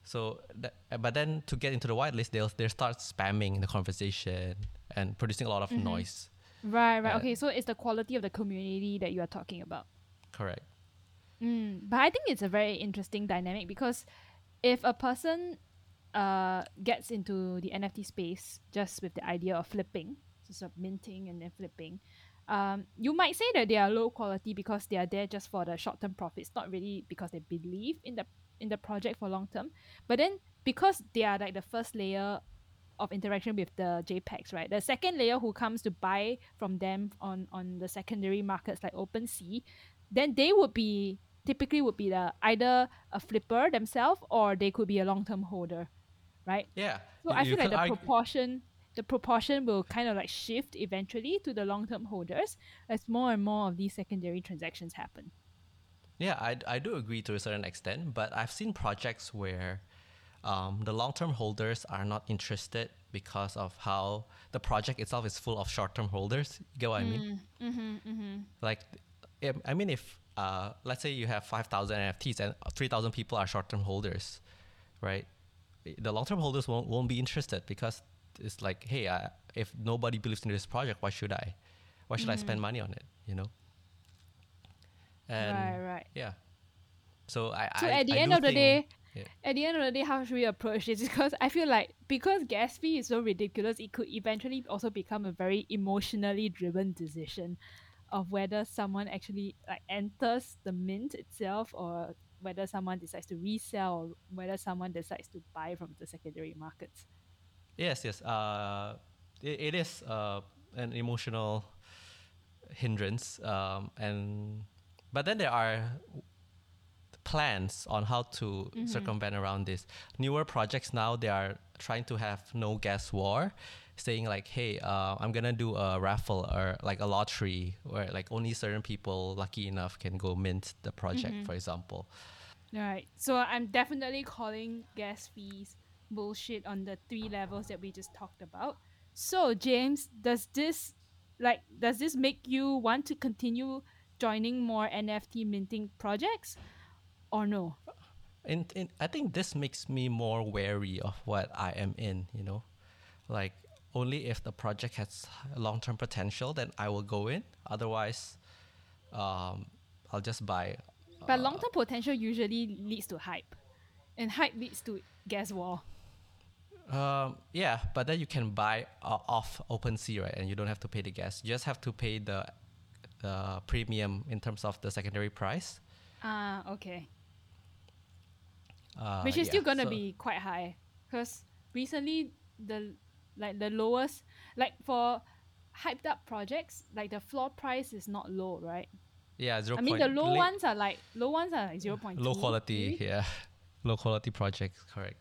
So, 0.05 0.41
that, 0.57 0.75
but 1.01 1.15
then 1.15 1.43
to 1.47 1.57
get 1.57 1.73
into 1.73 1.87
the 1.87 1.95
whitelist, 1.95 2.31
they'll 2.31 2.51
they 2.57 2.69
start 2.69 2.99
spamming 2.99 3.61
the 3.61 3.67
conversation 3.67 4.55
and 4.97 5.17
producing 5.19 5.47
a 5.47 5.51
lot 5.51 5.63
of 5.63 5.71
mm-hmm. 5.71 5.85
noise. 5.85 6.31
Right, 6.63 7.01
right. 7.01 7.15
Uh, 7.15 7.19
okay, 7.19 7.35
so 7.35 7.49
it's 7.49 7.67
the 7.67 7.75
quality 7.75 8.17
of 8.17 8.23
the 8.23 8.31
community 8.31 8.99
that 8.99 9.13
you 9.13 9.21
are 9.21 9.27
talking 9.27 9.63
about. 9.63 9.87
Correct. 10.33 10.63
Mm, 11.43 11.81
but 11.89 12.01
I 12.01 12.11
think 12.11 12.25
it's 12.27 12.43
a 12.43 12.49
very 12.49 12.75
interesting 12.75 13.27
dynamic 13.27 13.69
because 13.69 14.05
if 14.63 14.81
a 14.83 14.93
person 14.93 15.59
uh, 16.19 16.65
gets 16.83 17.11
into 17.11 17.61
the 17.61 17.71
NFT 17.71 18.05
space 18.05 18.59
just 18.73 19.03
with 19.03 19.15
the 19.15 19.25
idea 19.25 19.55
of 19.55 19.67
flipping, 19.69 20.17
so 20.43 20.53
sort 20.53 20.73
of 20.73 20.79
minting 20.79 21.29
and 21.29 21.41
then 21.41 21.53
flipping, 21.57 22.01
um, 22.49 22.87
you 22.97 23.15
might 23.15 23.37
say 23.37 23.45
that 23.55 23.69
they 23.69 23.77
are 23.77 23.91
low 23.91 24.11
quality 24.11 24.55
because 24.55 24.87
they 24.87 24.97
are 24.97 25.07
there 25.07 25.27
just 25.27 25.51
for 25.51 25.65
the 25.65 25.77
short 25.77 26.01
term 26.01 26.15
profits, 26.15 26.51
not 26.57 26.71
really 26.73 27.05
because 27.09 27.31
they 27.31 27.41
believe 27.41 27.97
in 28.03 28.17
the 28.17 28.27
in 28.59 28.69
the 28.69 28.79
project 28.79 29.19
for 29.19 29.29
long 29.29 29.49
term. 29.53 29.71
But 30.09 30.19
then 30.19 30.41
because 30.65 31.03
they 31.15 31.23
are 31.23 31.39
like 31.39 31.55
the 31.55 31.63
first 31.63 31.95
layer 31.95 32.41
of 32.99 33.13
interaction 33.13 33.55
with 33.55 33.71
the 33.77 34.03
JPEGs, 34.05 34.53
right? 34.53 34.69
The 34.69 34.81
second 34.81 35.19
layer 35.19 35.39
who 35.39 35.53
comes 35.53 35.83
to 35.83 35.91
buy 35.91 36.39
from 36.57 36.79
them 36.79 37.13
on 37.21 37.47
on 37.53 37.79
the 37.79 37.87
secondary 37.87 38.43
markets 38.43 38.83
like 38.83 38.95
OpenSea, 38.95 39.63
then 40.11 40.35
they 40.35 40.53
would 40.53 40.75
be 40.75 41.19
typically 41.45 41.81
would 41.81 41.97
be 41.97 42.11
the 42.11 42.33
either 42.43 42.89
a 43.13 43.21
flipper 43.21 43.71
themselves 43.71 44.21
or 44.31 44.57
they 44.57 44.71
could 44.71 44.89
be 44.89 44.99
a 44.99 45.05
long 45.05 45.25
term 45.25 45.43
holder, 45.43 45.89
right? 46.49 46.67
Yeah. 46.75 46.99
So 47.23 47.33
I 47.33 47.45
feel 47.45 47.59
like 47.59 47.71
the 47.71 47.95
proportion 47.97 48.63
the 48.97 49.03
proportion 49.05 49.65
will 49.65 49.85
kind 49.85 50.09
of 50.09 50.17
like 50.17 50.29
shift 50.29 50.75
eventually 50.75 51.39
to 51.45 51.55
the 51.55 51.65
long 51.65 51.87
term 51.87 52.07
holders 52.07 52.57
as 52.89 53.09
more 53.09 53.33
and 53.33 53.45
more 53.45 53.69
of 53.69 53.77
these 53.77 53.95
secondary 53.95 54.41
transactions 54.41 54.95
happen. 54.95 55.31
Yeah, 56.19 56.35
I, 56.41 56.57
I 56.67 56.79
do 56.81 56.97
agree 56.97 57.23
to 57.23 57.35
a 57.35 57.39
certain 57.39 57.65
extent, 57.65 58.13
but 58.13 58.37
I've 58.37 58.51
seen 58.51 58.73
projects 58.73 59.33
where 59.33 59.83
um, 60.43 60.81
the 60.85 60.93
long 60.93 61.13
term 61.13 61.31
holders 61.31 61.85
are 61.89 62.05
not 62.05 62.25
interested 62.27 62.91
because 63.13 63.57
of 63.57 63.77
how 63.79 64.25
the 64.51 64.59
project 64.59 64.99
itself 64.99 65.25
is 65.27 65.39
full 65.39 65.59
of 65.59 65.71
short 65.71 65.95
term 65.95 66.09
holders. 66.09 66.59
You 66.75 66.81
get 66.81 66.91
what 66.91 67.03
mm, 67.03 67.07
I 67.07 67.11
mean? 67.11 67.41
Mm, 67.63 67.69
mm-hmm, 67.69 68.11
mm-hmm. 68.11 68.37
Like, 68.63 68.81
I 69.65 69.75
mean, 69.75 69.91
if 69.91 70.19
uh, 70.37 70.73
let's 70.85 71.03
say 71.03 71.11
you 71.11 71.27
have 71.27 71.45
5,000 71.45 71.97
NFTs 71.97 72.41
and 72.41 72.55
3,000 72.75 73.13
people 73.13 73.39
are 73.39 73.47
short 73.47 73.69
term 73.69 73.81
holders, 73.81 74.41
right? 75.01 75.27
The 75.99 76.13
long 76.13 76.25
term 76.25 76.39
holders 76.39 76.69
won't, 76.69 76.89
won't 76.89 77.09
be 77.09 77.19
interested 77.19 77.63
because 77.67 78.03
it's 78.41 78.63
like, 78.63 78.85
hey, 78.87 79.07
uh, 79.07 79.29
if 79.55 79.73
nobody 79.83 80.19
believes 80.19 80.43
in 80.43 80.51
this 80.51 80.67
project, 80.67 81.03
why 81.03 81.11
should 81.11 81.33
I? 81.33 81.55
Why 82.09 82.17
should 82.17 82.29
mm. 82.29 82.33
I 82.33 82.37
spend 82.37 82.57
mm-hmm. 82.57 82.63
money 82.63 82.81
on 82.81 82.93
it? 82.93 83.05
You 83.27 83.35
know? 83.35 83.47
And 85.29 85.57
right, 85.57 85.93
right. 85.95 86.07
Yeah. 86.15 86.33
So 87.27 87.53
I. 87.53 87.71
So 87.81 87.87
I, 87.87 88.01
at 88.01 88.07
the 88.07 88.15
I 88.15 88.17
end 88.17 88.33
of 88.33 88.43
the 88.43 88.53
day, 88.53 88.89
yeah. 89.15 89.25
at 89.45 89.55
the 89.55 89.67
end 89.67 89.77
of 89.77 89.85
the 89.85 89.93
day, 89.93 90.05
how 90.05 90.25
should 90.25 90.35
we 90.35 90.47
approach 90.47 90.87
this? 90.87 91.03
Because 91.09 91.35
I 91.41 91.49
feel 91.49 91.69
like 91.69 91.95
because 92.09 92.45
gas 92.45 92.79
fee 92.79 92.99
is 92.99 93.09
so 93.09 93.21
ridiculous, 93.21 93.79
it 93.79 93.93
could 93.93 94.09
eventually 94.09 94.65
also 94.69 94.91
become 94.91 95.27
a 95.27 95.33
very 95.33 95.67
emotionally 95.69 96.49
driven 96.49 96.93
decision 96.93 97.59
of 98.11 98.31
whether 98.31 98.65
someone 98.65 99.07
actually 99.07 99.55
like 99.69 99.83
enters 99.91 100.57
the 100.65 100.73
mint 100.73 101.15
itself 101.15 101.71
or 101.75 102.15
whether 102.41 102.67
someone 102.67 102.99
decides 102.99 103.27
to 103.27 103.37
resell 103.37 103.93
or 103.95 104.17
whether 104.35 104.57
someone 104.57 104.93
decides 104.93 105.29
to 105.29 105.43
buy 105.55 105.75
from 105.77 105.95
the 105.99 106.07
secondary 106.07 106.55
markets. 106.57 107.07
Yes, 107.77 108.05
yes. 108.05 108.23
Uh, 108.23 108.97
it, 109.43 109.61
it 109.61 109.75
is 109.75 110.03
uh, 110.03 110.41
an 110.77 110.93
emotional 110.93 111.65
hindrance, 112.75 113.41
um, 113.45 113.91
and 113.97 114.63
but 115.13 115.25
then 115.25 115.39
there 115.39 115.51
are 115.51 116.01
plans 117.25 117.87
on 117.91 118.05
how 118.05 118.23
to 118.23 118.45
mm-hmm. 118.45 118.87
circumvent 118.87 119.35
around 119.35 119.67
this. 119.67 119.87
Newer 120.19 120.45
projects 120.45 120.93
now 120.93 121.17
they 121.17 121.29
are 121.29 121.59
trying 121.79 122.05
to 122.05 122.17
have 122.17 122.43
no 122.55 122.77
gas 122.77 123.13
war, 123.13 123.53
saying 124.01 124.25
like, 124.25 124.49
"Hey, 124.49 124.79
uh, 124.79 125.17
I'm 125.19 125.33
gonna 125.33 125.53
do 125.53 125.75
a 125.77 125.99
raffle 126.01 126.49
or 126.53 126.77
like 126.83 127.01
a 127.01 127.07
lottery 127.07 127.77
where 127.85 128.09
like 128.13 128.31
only 128.31 128.53
certain 128.55 128.83
people 128.83 129.35
lucky 129.37 129.69
enough 129.69 129.99
can 129.99 130.17
go 130.17 130.35
mint 130.35 130.75
the 130.83 130.93
project, 130.93 131.35
mm-hmm. 131.35 131.45
for 131.45 131.55
example." 131.55 132.09
Right. 132.73 133.07
So 133.17 133.37
I'm 133.37 133.67
definitely 133.67 134.23
calling 134.23 134.85
gas 134.95 135.29
fees 135.35 135.77
bullshit 136.11 136.67
on 136.67 136.85
the 136.85 136.99
three 137.09 137.29
levels 137.29 137.67
that 137.69 137.81
we 137.81 137.93
just 137.93 138.15
talked 138.15 138.43
about. 138.43 138.77
So 139.15 139.55
James, 139.55 140.09
does 140.21 140.49
this 140.53 140.95
like 141.41 141.61
does 141.79 141.99
this 141.99 142.15
make 142.17 142.41
you 142.47 142.77
want 142.77 143.07
to 143.07 143.15
continue 143.15 143.83
joining 144.19 144.61
more 144.61 144.89
NFT 144.89 145.47
minting 145.47 145.91
projects 145.99 146.57
or 147.33 147.47
no? 147.47 147.77
And, 148.45 148.73
and 148.75 148.89
I 148.99 149.07
think 149.07 149.35
this 149.35 149.55
makes 149.55 149.89
me 149.89 150.09
more 150.09 150.49
wary 150.51 151.01
of 151.01 151.15
what 151.25 151.51
I 151.55 151.71
am 151.73 151.95
in, 151.99 152.29
you 152.33 152.43
know? 152.43 152.63
Like 153.29 153.53
only 153.95 154.27
if 154.27 154.43
the 154.43 154.53
project 154.53 154.97
has 154.97 155.27
long-term 155.57 155.97
potential 155.97 156.53
then 156.53 156.71
I 156.79 156.89
will 156.89 157.03
go 157.03 157.29
in. 157.29 157.43
Otherwise 157.67 158.39
um, 159.13 159.67
I'll 160.13 160.21
just 160.21 160.45
buy 160.45 160.77
But 161.27 161.41
uh, 161.41 161.43
long-term 161.43 161.71
potential 161.73 162.15
usually 162.15 162.77
leads 162.81 163.07
to 163.09 163.19
hype. 163.19 163.55
And 164.17 164.31
hype 164.31 164.55
leads 164.57 164.81
to 164.83 165.01
gas 165.29 165.53
war. 165.53 165.83
Um, 166.91 167.37
yeah, 167.53 167.79
but 167.95 168.07
then 168.07 168.19
you 168.19 168.27
can 168.27 168.51
buy 168.51 168.87
uh, 169.03 169.19
off 169.29 169.61
OpenSea, 169.71 170.23
right? 170.23 170.35
And 170.37 170.49
you 170.49 170.57
don't 170.57 170.67
have 170.67 170.81
to 170.81 170.89
pay 170.89 171.03
the 171.03 171.11
gas. 171.11 171.43
You 171.45 171.51
just 171.51 171.65
have 171.65 171.81
to 171.83 171.93
pay 171.93 172.19
the 172.19 172.45
the 173.21 173.61
premium 173.67 174.25
in 174.31 174.41
terms 174.41 174.65
of 174.65 174.81
the 174.81 174.91
secondary 174.91 175.29
price. 175.29 175.81
Ah, 176.23 176.63
uh, 176.67 176.73
okay. 176.73 177.09
Uh, 178.99 179.23
Which 179.23 179.37
is 179.37 179.47
yeah, 179.47 179.51
still 179.53 179.63
gonna 179.63 179.85
so 179.85 179.91
be 179.91 180.15
quite 180.19 180.39
high, 180.39 180.77
because 181.07 181.45
recently 181.75 182.33
the 182.59 182.95
like 183.39 183.59
the 183.59 183.71
lowest 183.71 184.25
like 184.57 184.73
for 184.85 185.23
hyped 185.85 186.07
up 186.07 186.27
projects, 186.27 186.85
like 186.95 187.11
the 187.11 187.21
floor 187.21 187.51
price 187.51 187.93
is 187.93 188.09
not 188.09 188.31
low, 188.31 188.59
right? 188.63 188.89
Yeah, 189.39 189.63
zero. 189.63 189.79
I 189.79 189.81
mean, 189.83 189.99
the 189.99 190.09
low 190.09 190.35
ones 190.35 190.65
are 190.65 190.75
like 190.75 190.99
low 191.15 191.31
ones 191.31 191.53
are 191.53 191.67
like 191.67 191.81
zero 191.81 191.97
point. 191.97 192.21
Low 192.21 192.35
quality, 192.35 192.99
yeah, 193.01 193.25
low 193.85 193.97
quality 193.97 194.31
projects, 194.31 194.85
correct. 194.93 195.17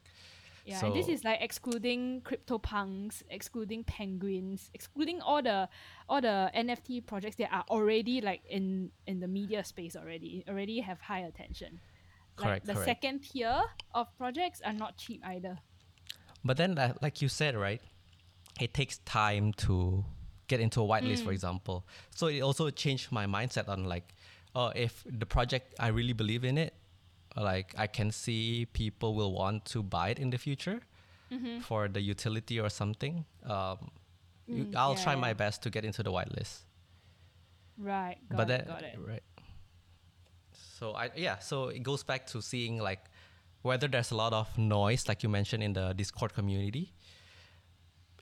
Yeah, 0.66 0.80
so, 0.80 0.88
and 0.88 0.96
this 0.96 1.08
is 1.08 1.24
like 1.24 1.40
excluding 1.42 2.22
CryptoPunks, 2.26 3.24
excluding 3.30 3.86
Penguins, 3.86 4.70
excluding 4.74 5.22
all 5.22 5.42
the 5.42 5.70
all 6.10 6.20
the 6.20 6.52
NFT 6.54 7.06
projects 7.06 7.38
that 7.38 7.54
are 7.54 7.64
already 7.70 8.20
like 8.20 8.42
in 8.50 8.92
in 9.06 9.20
the 9.20 9.28
media 9.28 9.64
space 9.64 9.96
already, 9.96 10.44
already 10.50 10.82
have 10.82 11.00
high 11.00 11.22
attention. 11.22 11.80
Correct. 12.36 12.52
Like 12.52 12.64
the 12.66 12.74
correct. 12.74 12.86
second 12.86 13.20
tier 13.22 13.62
of 13.94 14.08
projects 14.18 14.62
are 14.66 14.74
not 14.74 14.98
cheap 14.98 15.22
either. 15.26 15.58
But 16.44 16.58
then, 16.58 16.78
uh, 16.78 16.94
like 17.02 17.22
you 17.22 17.30
said, 17.30 17.56
right, 17.56 17.82
it 18.60 18.74
takes 18.74 18.98
time 19.00 19.54
to 19.54 20.04
get 20.48 20.60
into 20.60 20.82
a 20.82 20.88
whitelist, 20.88 21.22
mm. 21.22 21.26
for 21.26 21.32
example. 21.32 21.86
So 22.16 22.28
it 22.28 22.42
also 22.42 22.70
changed 22.70 23.12
my 23.12 23.26
mindset 23.26 23.68
on 23.68 23.86
like, 23.86 24.14
oh, 24.56 24.72
if 24.76 25.04
the 25.06 25.26
project 25.26 25.76
I 25.80 25.88
really 25.88 26.14
believe 26.14 26.44
in 26.44 26.58
it, 26.58 26.74
like 27.36 27.74
I 27.78 27.88
can 27.88 28.12
see 28.12 28.68
people 28.74 29.14
will 29.14 29.34
want 29.34 29.66
to 29.66 29.84
buy 29.84 30.10
it 30.10 30.20
in 30.20 30.30
the 30.30 30.38
future 30.38 30.82
mm-hmm. 31.32 31.60
for 31.60 31.88
the 31.88 32.02
utility 32.02 32.60
or 32.60 32.70
something. 32.70 33.26
Um, 33.46 33.92
mm, 34.50 34.76
I'll 34.76 34.96
yeah, 34.96 35.04
try 35.04 35.14
yeah. 35.14 35.20
my 35.20 35.34
best 35.34 35.62
to 35.64 35.70
get 35.70 35.86
into 35.86 36.02
the 36.02 36.12
whitelist. 36.12 36.62
Right. 37.78 38.18
Got 38.30 38.38
but 38.38 38.50
it, 38.50 38.68
Got 38.68 38.84
it. 38.84 38.98
right. 38.98 39.24
So 40.80 40.94
I 40.94 41.10
yeah, 41.16 41.40
so 41.40 41.70
it 41.70 41.84
goes 41.84 42.04
back 42.04 42.28
to 42.28 42.42
seeing 42.42 42.78
like 42.78 43.06
whether 43.62 43.88
there's 43.88 44.12
a 44.12 44.16
lot 44.16 44.34
of 44.34 44.58
noise, 44.58 45.08
like 45.08 45.24
you 45.24 45.30
mentioned 45.30 45.64
in 45.64 45.74
the 45.74 45.94
Discord 45.94 46.34
community, 46.34 46.94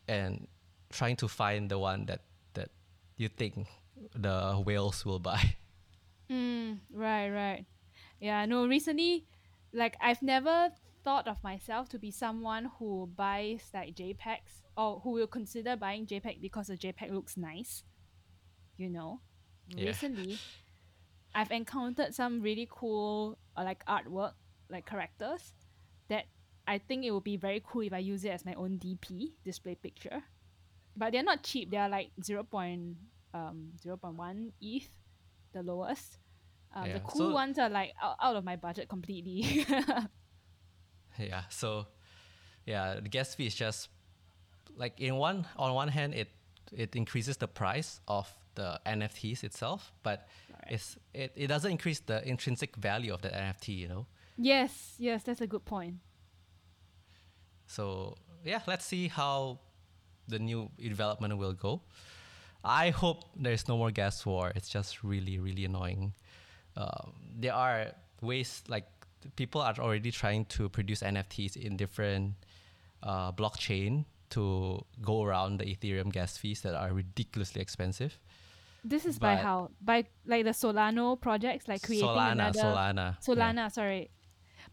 and 0.07 0.47
trying 0.91 1.15
to 1.17 1.27
find 1.27 1.69
the 1.69 1.79
one 1.79 2.05
that 2.05 2.21
that 2.53 2.69
you 3.17 3.27
think 3.27 3.67
the 4.13 4.61
whales 4.65 5.05
will 5.05 5.19
buy. 5.19 5.55
Mm, 6.27 6.79
right, 6.91 7.29
right. 7.29 7.65
Yeah, 8.19 8.45
no, 8.45 8.65
recently, 8.65 9.25
like 9.73 9.95
I've 10.01 10.23
never 10.23 10.71
thought 11.03 11.27
of 11.27 11.43
myself 11.43 11.87
to 11.89 11.99
be 11.99 12.09
someone 12.09 12.71
who 12.79 13.07
buys 13.15 13.69
like 13.73 13.95
JPEGs 13.95 14.65
or 14.75 15.01
who 15.01 15.11
will 15.11 15.27
consider 15.27 15.75
buying 15.75 16.07
JPEG 16.07 16.41
because 16.41 16.67
the 16.67 16.77
JPEG 16.77 17.11
looks 17.13 17.37
nice. 17.37 17.83
You 18.77 18.89
know, 18.89 19.21
yeah. 19.69 19.85
recently, 19.85 20.39
I've 21.33 21.51
encountered 21.51 22.13
some 22.15 22.41
really 22.41 22.67
cool 22.69 23.37
uh, 23.55 23.63
like 23.63 23.85
artwork, 23.85 24.33
like 24.69 24.85
characters, 24.85 25.53
I 26.67 26.77
think 26.79 27.05
it 27.05 27.11
would 27.11 27.23
be 27.23 27.37
very 27.37 27.61
cool 27.65 27.81
if 27.81 27.93
I 27.93 27.99
use 27.99 28.25
it 28.25 28.29
as 28.29 28.45
my 28.45 28.53
own 28.55 28.79
DP 28.79 29.33
display 29.43 29.75
picture 29.75 30.23
but 30.95 31.11
they're 31.11 31.23
not 31.23 31.43
cheap. 31.43 31.71
They 31.71 31.77
are 31.77 31.89
like 31.89 32.11
0. 32.23 32.47
um, 32.53 33.71
0.1 33.83 34.51
ETH, 34.61 34.89
the 35.53 35.63
lowest. 35.63 36.17
Um, 36.73 36.87
yeah. 36.87 36.93
The 36.93 36.99
cool 37.01 37.29
so, 37.29 37.33
ones 37.33 37.59
are 37.59 37.69
like 37.69 37.93
out, 38.01 38.15
out 38.21 38.35
of 38.35 38.43
my 38.43 38.55
budget 38.55 38.89
completely. 38.89 39.65
yeah. 41.19 41.43
So, 41.49 41.87
yeah, 42.65 42.99
the 43.01 43.09
gas 43.09 43.35
fee 43.35 43.47
is 43.47 43.55
just 43.55 43.89
like 44.77 44.99
in 44.99 45.15
one 45.15 45.45
on 45.55 45.73
one 45.73 45.87
hand 45.87 46.13
it 46.13 46.27
it 46.73 46.97
increases 46.97 47.37
the 47.37 47.47
price 47.47 48.01
of 48.09 48.33
the 48.55 48.79
NFTs 48.85 49.43
itself, 49.43 49.93
but 50.03 50.27
right. 50.51 50.73
it's 50.73 50.97
it, 51.13 51.31
it 51.35 51.47
doesn't 51.47 51.71
increase 51.71 51.99
the 51.99 52.27
intrinsic 52.27 52.75
value 52.75 53.13
of 53.13 53.21
the 53.21 53.29
NFT. 53.29 53.77
You 53.77 53.87
know. 53.87 54.05
Yes. 54.37 54.95
Yes, 54.97 55.23
that's 55.23 55.41
a 55.41 55.47
good 55.47 55.63
point. 55.63 55.95
So 57.67 58.17
yeah, 58.43 58.61
let's 58.67 58.85
see 58.85 59.07
how 59.07 59.59
the 60.27 60.39
new 60.39 60.69
development 60.81 61.37
will 61.37 61.53
go. 61.53 61.81
I 62.63 62.89
hope 62.89 63.23
there's 63.35 63.67
no 63.67 63.77
more 63.77 63.91
gas 63.91 64.25
war. 64.25 64.51
It's 64.55 64.69
just 64.69 65.03
really, 65.03 65.37
really 65.37 65.65
annoying. 65.65 66.13
Um, 66.75 67.13
there 67.37 67.53
are 67.53 67.91
ways 68.21 68.63
like 68.67 68.85
people 69.35 69.61
are 69.61 69.75
already 69.79 70.11
trying 70.11 70.45
to 70.45 70.69
produce 70.69 71.01
NFTs 71.01 71.57
in 71.57 71.77
different 71.77 72.33
uh, 73.03 73.31
blockchain 73.31 74.05
to 74.31 74.83
go 75.01 75.23
around 75.23 75.59
the 75.59 75.65
Ethereum 75.65 76.11
gas 76.11 76.37
fees 76.37 76.61
that 76.61 76.73
are 76.73 76.91
ridiculously 76.91 77.61
expensive. 77.61 78.19
This 78.83 79.05
is 79.05 79.17
but 79.17 79.27
by 79.27 79.35
how 79.37 79.71
by 79.81 80.05
like 80.25 80.43
the 80.43 80.51
Solana 80.51 81.19
projects, 81.19 81.67
like 81.67 81.81
creating 81.81 82.07
Solana, 82.07 82.31
another 82.33 82.59
Solana, 82.59 83.17
Solana. 83.23 83.55
Yeah. 83.55 83.67
Sorry, 83.69 84.09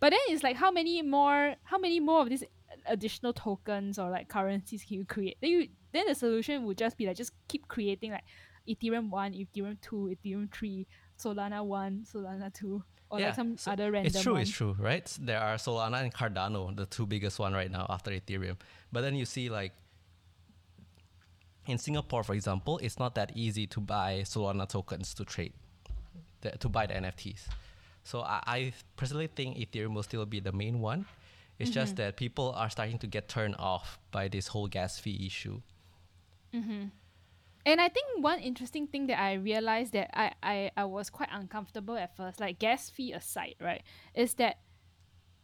but 0.01 0.11
then 0.11 0.21
it's 0.29 0.43
like 0.43 0.57
how 0.57 0.71
many 0.71 1.01
more, 1.01 1.55
how 1.63 1.79
many 1.79 2.01
more 2.01 2.23
of 2.23 2.29
these 2.29 2.45
additional 2.87 3.33
tokens 3.33 3.99
or 3.99 4.11
like 4.11 4.29
currencies 4.29 4.85
can 4.85 4.99
you 4.99 5.05
create? 5.05 5.37
Then 5.41 5.51
you 5.51 5.69
then 5.93 6.07
the 6.07 6.15
solution 6.15 6.65
would 6.65 6.79
just 6.79 6.97
be 6.97 7.07
like 7.07 7.17
just 7.17 7.33
keep 7.49 7.69
creating 7.69 8.13
like 8.13 8.25
Ethereum 8.69 9.11
one, 9.11 9.33
Ethereum 9.33 9.81
two, 9.81 10.15
Ethereum 10.15 10.53
three, 10.53 10.87
Solana 11.19 11.65
one, 11.65 12.05
Solana 12.11 12.53
two, 12.53 12.83
or 13.11 13.21
yeah, 13.21 13.27
like 13.27 13.35
some 13.35 13.57
so 13.57 13.73
other 13.73 13.91
random. 13.91 14.07
It's 14.07 14.23
true, 14.23 14.33
one. 14.33 14.43
it's 14.43 14.51
true, 14.51 14.77
right? 14.79 15.07
There 15.21 15.39
are 15.39 15.57
Solana 15.57 16.03
and 16.03 16.13
Cardano, 16.13 16.75
the 16.77 16.87
two 16.87 17.07
biggest 17.07 17.39
one 17.39 17.53
right 17.53 17.71
now 17.71 17.87
after 17.89 18.11
Ethereum. 18.11 18.57
But 18.91 19.03
then 19.03 19.15
you 19.15 19.25
see 19.25 19.51
like 19.51 19.73
in 21.67 21.79
Singapore, 21.79 22.23
for 22.25 22.35
example, 22.35 22.79
it's 22.79 22.99
not 22.99 23.15
that 23.15 23.33
easy 23.37 23.67
to 23.69 23.81
buy 23.81 24.23
Solana 24.25 24.69
tokens 24.69 25.15
to 25.15 25.25
trade, 25.25 25.53
to 26.59 26.69
buy 26.69 26.87
the 26.87 26.95
NFTs. 26.95 27.47
So 28.05 28.23
I, 28.23 28.43
I 28.47 28.73
personally 28.97 29.29
think 29.29 29.57
Ethereum 29.57 29.95
will 29.95 30.03
still 30.03 30.27
be 30.27 30.41
the 30.41 30.53
main 30.53 30.81
one 30.81 31.07
it's 31.59 31.71
mm-hmm. 31.71 31.81
just 31.81 31.97
that 31.97 32.17
people 32.17 32.53
are 32.57 32.71
starting 32.71 32.99
to 32.99 33.07
get 33.07 33.29
turned 33.29 33.57
off 33.59 33.99
by 34.11 34.29
this 34.29 34.49
whole 34.49 34.67
gas 34.67 34.99
fee 34.99 35.27
issue. 35.27 35.61
Mm-hmm. 36.55 36.87
And 37.65 37.81
I 37.81 37.89
think 37.89 38.07
one 38.17 38.41
interesting 38.41 38.89
thing 38.89 39.07
that 39.07 39.21
I 39.21 39.35
realized 39.35 39.93
that 39.93 40.11
I, 40.15 40.33
I, 40.43 40.71
I 40.77 40.85
was 40.85 41.11
quite 41.11 41.29
uncomfortable 41.31 41.97
at 41.97 42.17
first, 42.17 42.41
like 42.41 42.59
gas 42.59 42.91
fee 42.91 43.13
aside, 43.13 43.55
right, 43.61 43.83
is 44.15 44.35
that 44.35 44.57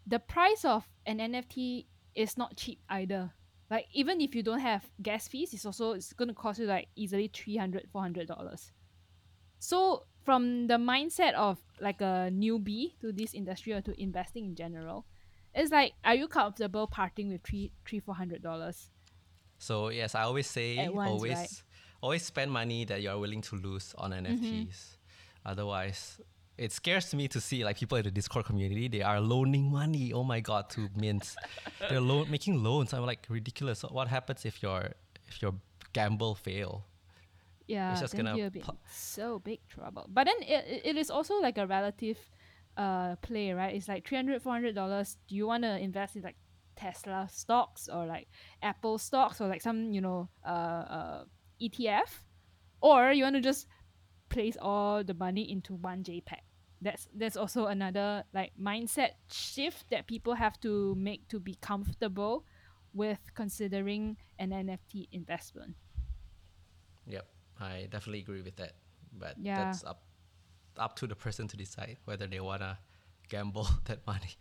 the 0.06 0.18
price 0.18 0.64
of 0.64 0.88
an 1.06 1.18
NFT 1.18 1.86
is 2.14 2.36
not 2.36 2.56
cheap 2.56 2.80
either. 2.88 3.30
Like 3.70 3.86
even 3.92 4.20
if 4.20 4.34
you 4.34 4.42
don't 4.42 4.60
have 4.60 4.84
gas 5.02 5.28
fees, 5.28 5.52
it's 5.52 5.66
also 5.66 5.92
it's 5.92 6.12
gonna 6.12 6.34
cost 6.34 6.58
you 6.58 6.66
like 6.66 6.88
easily 6.96 7.30
300 7.32 7.86
dollars. 8.26 8.72
So 9.58 10.04
from 10.24 10.66
the 10.66 10.74
mindset 10.74 11.34
of 11.34 11.58
like 11.80 12.00
a 12.00 12.30
newbie 12.32 12.98
to 13.00 13.12
this 13.12 13.34
industry 13.34 13.72
or 13.74 13.80
to 13.82 14.00
investing 14.00 14.46
in 14.46 14.54
general, 14.54 15.06
it's 15.54 15.72
like, 15.72 15.94
are 16.04 16.14
you 16.14 16.28
comfortable 16.28 16.86
parting 16.86 17.30
with 17.30 17.42
three, 17.42 17.72
three, 17.86 18.00
four 18.00 18.14
hundred 18.14 18.42
dollars? 18.42 18.90
So 19.58 19.88
yes, 19.88 20.14
I 20.14 20.22
always 20.22 20.46
say 20.46 20.88
once, 20.88 21.10
always, 21.10 21.32
right? 21.32 21.62
always 22.00 22.22
spend 22.22 22.52
money 22.52 22.84
that 22.84 23.02
you 23.02 23.10
are 23.10 23.18
willing 23.18 23.42
to 23.42 23.56
lose 23.56 23.94
on 23.98 24.12
NFTs. 24.12 24.40
Mm-hmm. 24.40 25.46
Otherwise, 25.46 26.20
it 26.56 26.72
scares 26.72 27.14
me 27.14 27.28
to 27.28 27.40
see 27.40 27.64
like 27.64 27.78
people 27.78 27.96
in 27.98 28.04
the 28.04 28.10
Discord 28.10 28.44
community 28.44 28.88
they 28.88 29.02
are 29.02 29.20
loaning 29.20 29.70
money. 29.70 30.12
Oh 30.12 30.24
my 30.24 30.40
god, 30.40 30.70
to 30.70 30.88
mints, 30.96 31.36
they're 31.88 32.00
lo- 32.00 32.26
making 32.26 32.62
loans. 32.62 32.92
I'm 32.92 33.06
like 33.06 33.26
ridiculous. 33.28 33.80
So 33.80 33.88
what 33.88 34.08
happens 34.08 34.44
if 34.44 34.62
your 34.62 34.90
if 35.26 35.40
your 35.40 35.54
gamble 35.92 36.34
fail? 36.34 36.84
Yeah, 37.66 37.92
it's 37.92 38.00
just 38.00 38.16
gonna 38.16 38.50
be 38.50 38.60
pl- 38.60 38.78
so 38.90 39.38
big 39.40 39.60
trouble. 39.68 40.06
But 40.08 40.24
then 40.24 40.36
it, 40.40 40.82
it 40.84 40.96
is 40.96 41.10
also 41.10 41.34
like 41.40 41.58
a 41.58 41.66
relative 41.66 42.18
uh 42.78 43.16
play, 43.16 43.52
right? 43.52 43.74
It's 43.74 43.88
like 43.88 44.08
300 44.08 44.40
400 44.40 44.74
dollars. 44.74 45.18
Do 45.28 45.34
you 45.34 45.46
want 45.46 45.64
to 45.64 45.76
invest 45.78 46.16
in 46.16 46.22
like 46.22 46.36
Tesla 46.76 47.28
stocks 47.30 47.88
or 47.88 48.06
like 48.06 48.28
Apple 48.62 48.98
stocks 48.98 49.40
or 49.40 49.48
like 49.48 49.60
some, 49.60 49.92
you 49.92 50.00
know, 50.00 50.28
uh, 50.46 50.48
uh 50.48 51.24
ETF? 51.60 52.22
Or 52.80 53.10
you 53.10 53.24
want 53.24 53.34
to 53.34 53.42
just 53.42 53.66
place 54.28 54.56
all 54.62 55.02
the 55.02 55.14
money 55.14 55.50
into 55.50 55.74
one 55.74 56.04
JPEG? 56.04 56.46
That's 56.80 57.08
that's 57.12 57.36
also 57.36 57.66
another 57.66 58.22
like 58.32 58.52
mindset 58.54 59.18
shift 59.32 59.90
that 59.90 60.06
people 60.06 60.34
have 60.34 60.60
to 60.60 60.94
make 60.94 61.26
to 61.28 61.40
be 61.40 61.58
comfortable 61.60 62.46
with 62.94 63.18
considering 63.34 64.16
an 64.38 64.50
NFT 64.50 65.08
investment. 65.10 65.74
Yep, 67.08 67.26
I 67.58 67.88
definitely 67.90 68.20
agree 68.20 68.42
with 68.42 68.54
that. 68.56 68.74
But 69.12 69.34
yeah. 69.42 69.64
that's 69.64 69.82
up 69.82 70.02
up 70.78 70.96
to 70.96 71.06
the 71.06 71.14
person 71.14 71.48
to 71.48 71.56
decide 71.56 71.98
whether 72.04 72.26
they 72.26 72.40
wanna 72.40 72.78
gamble 73.28 73.68
that 73.84 74.06
money. 74.06 74.36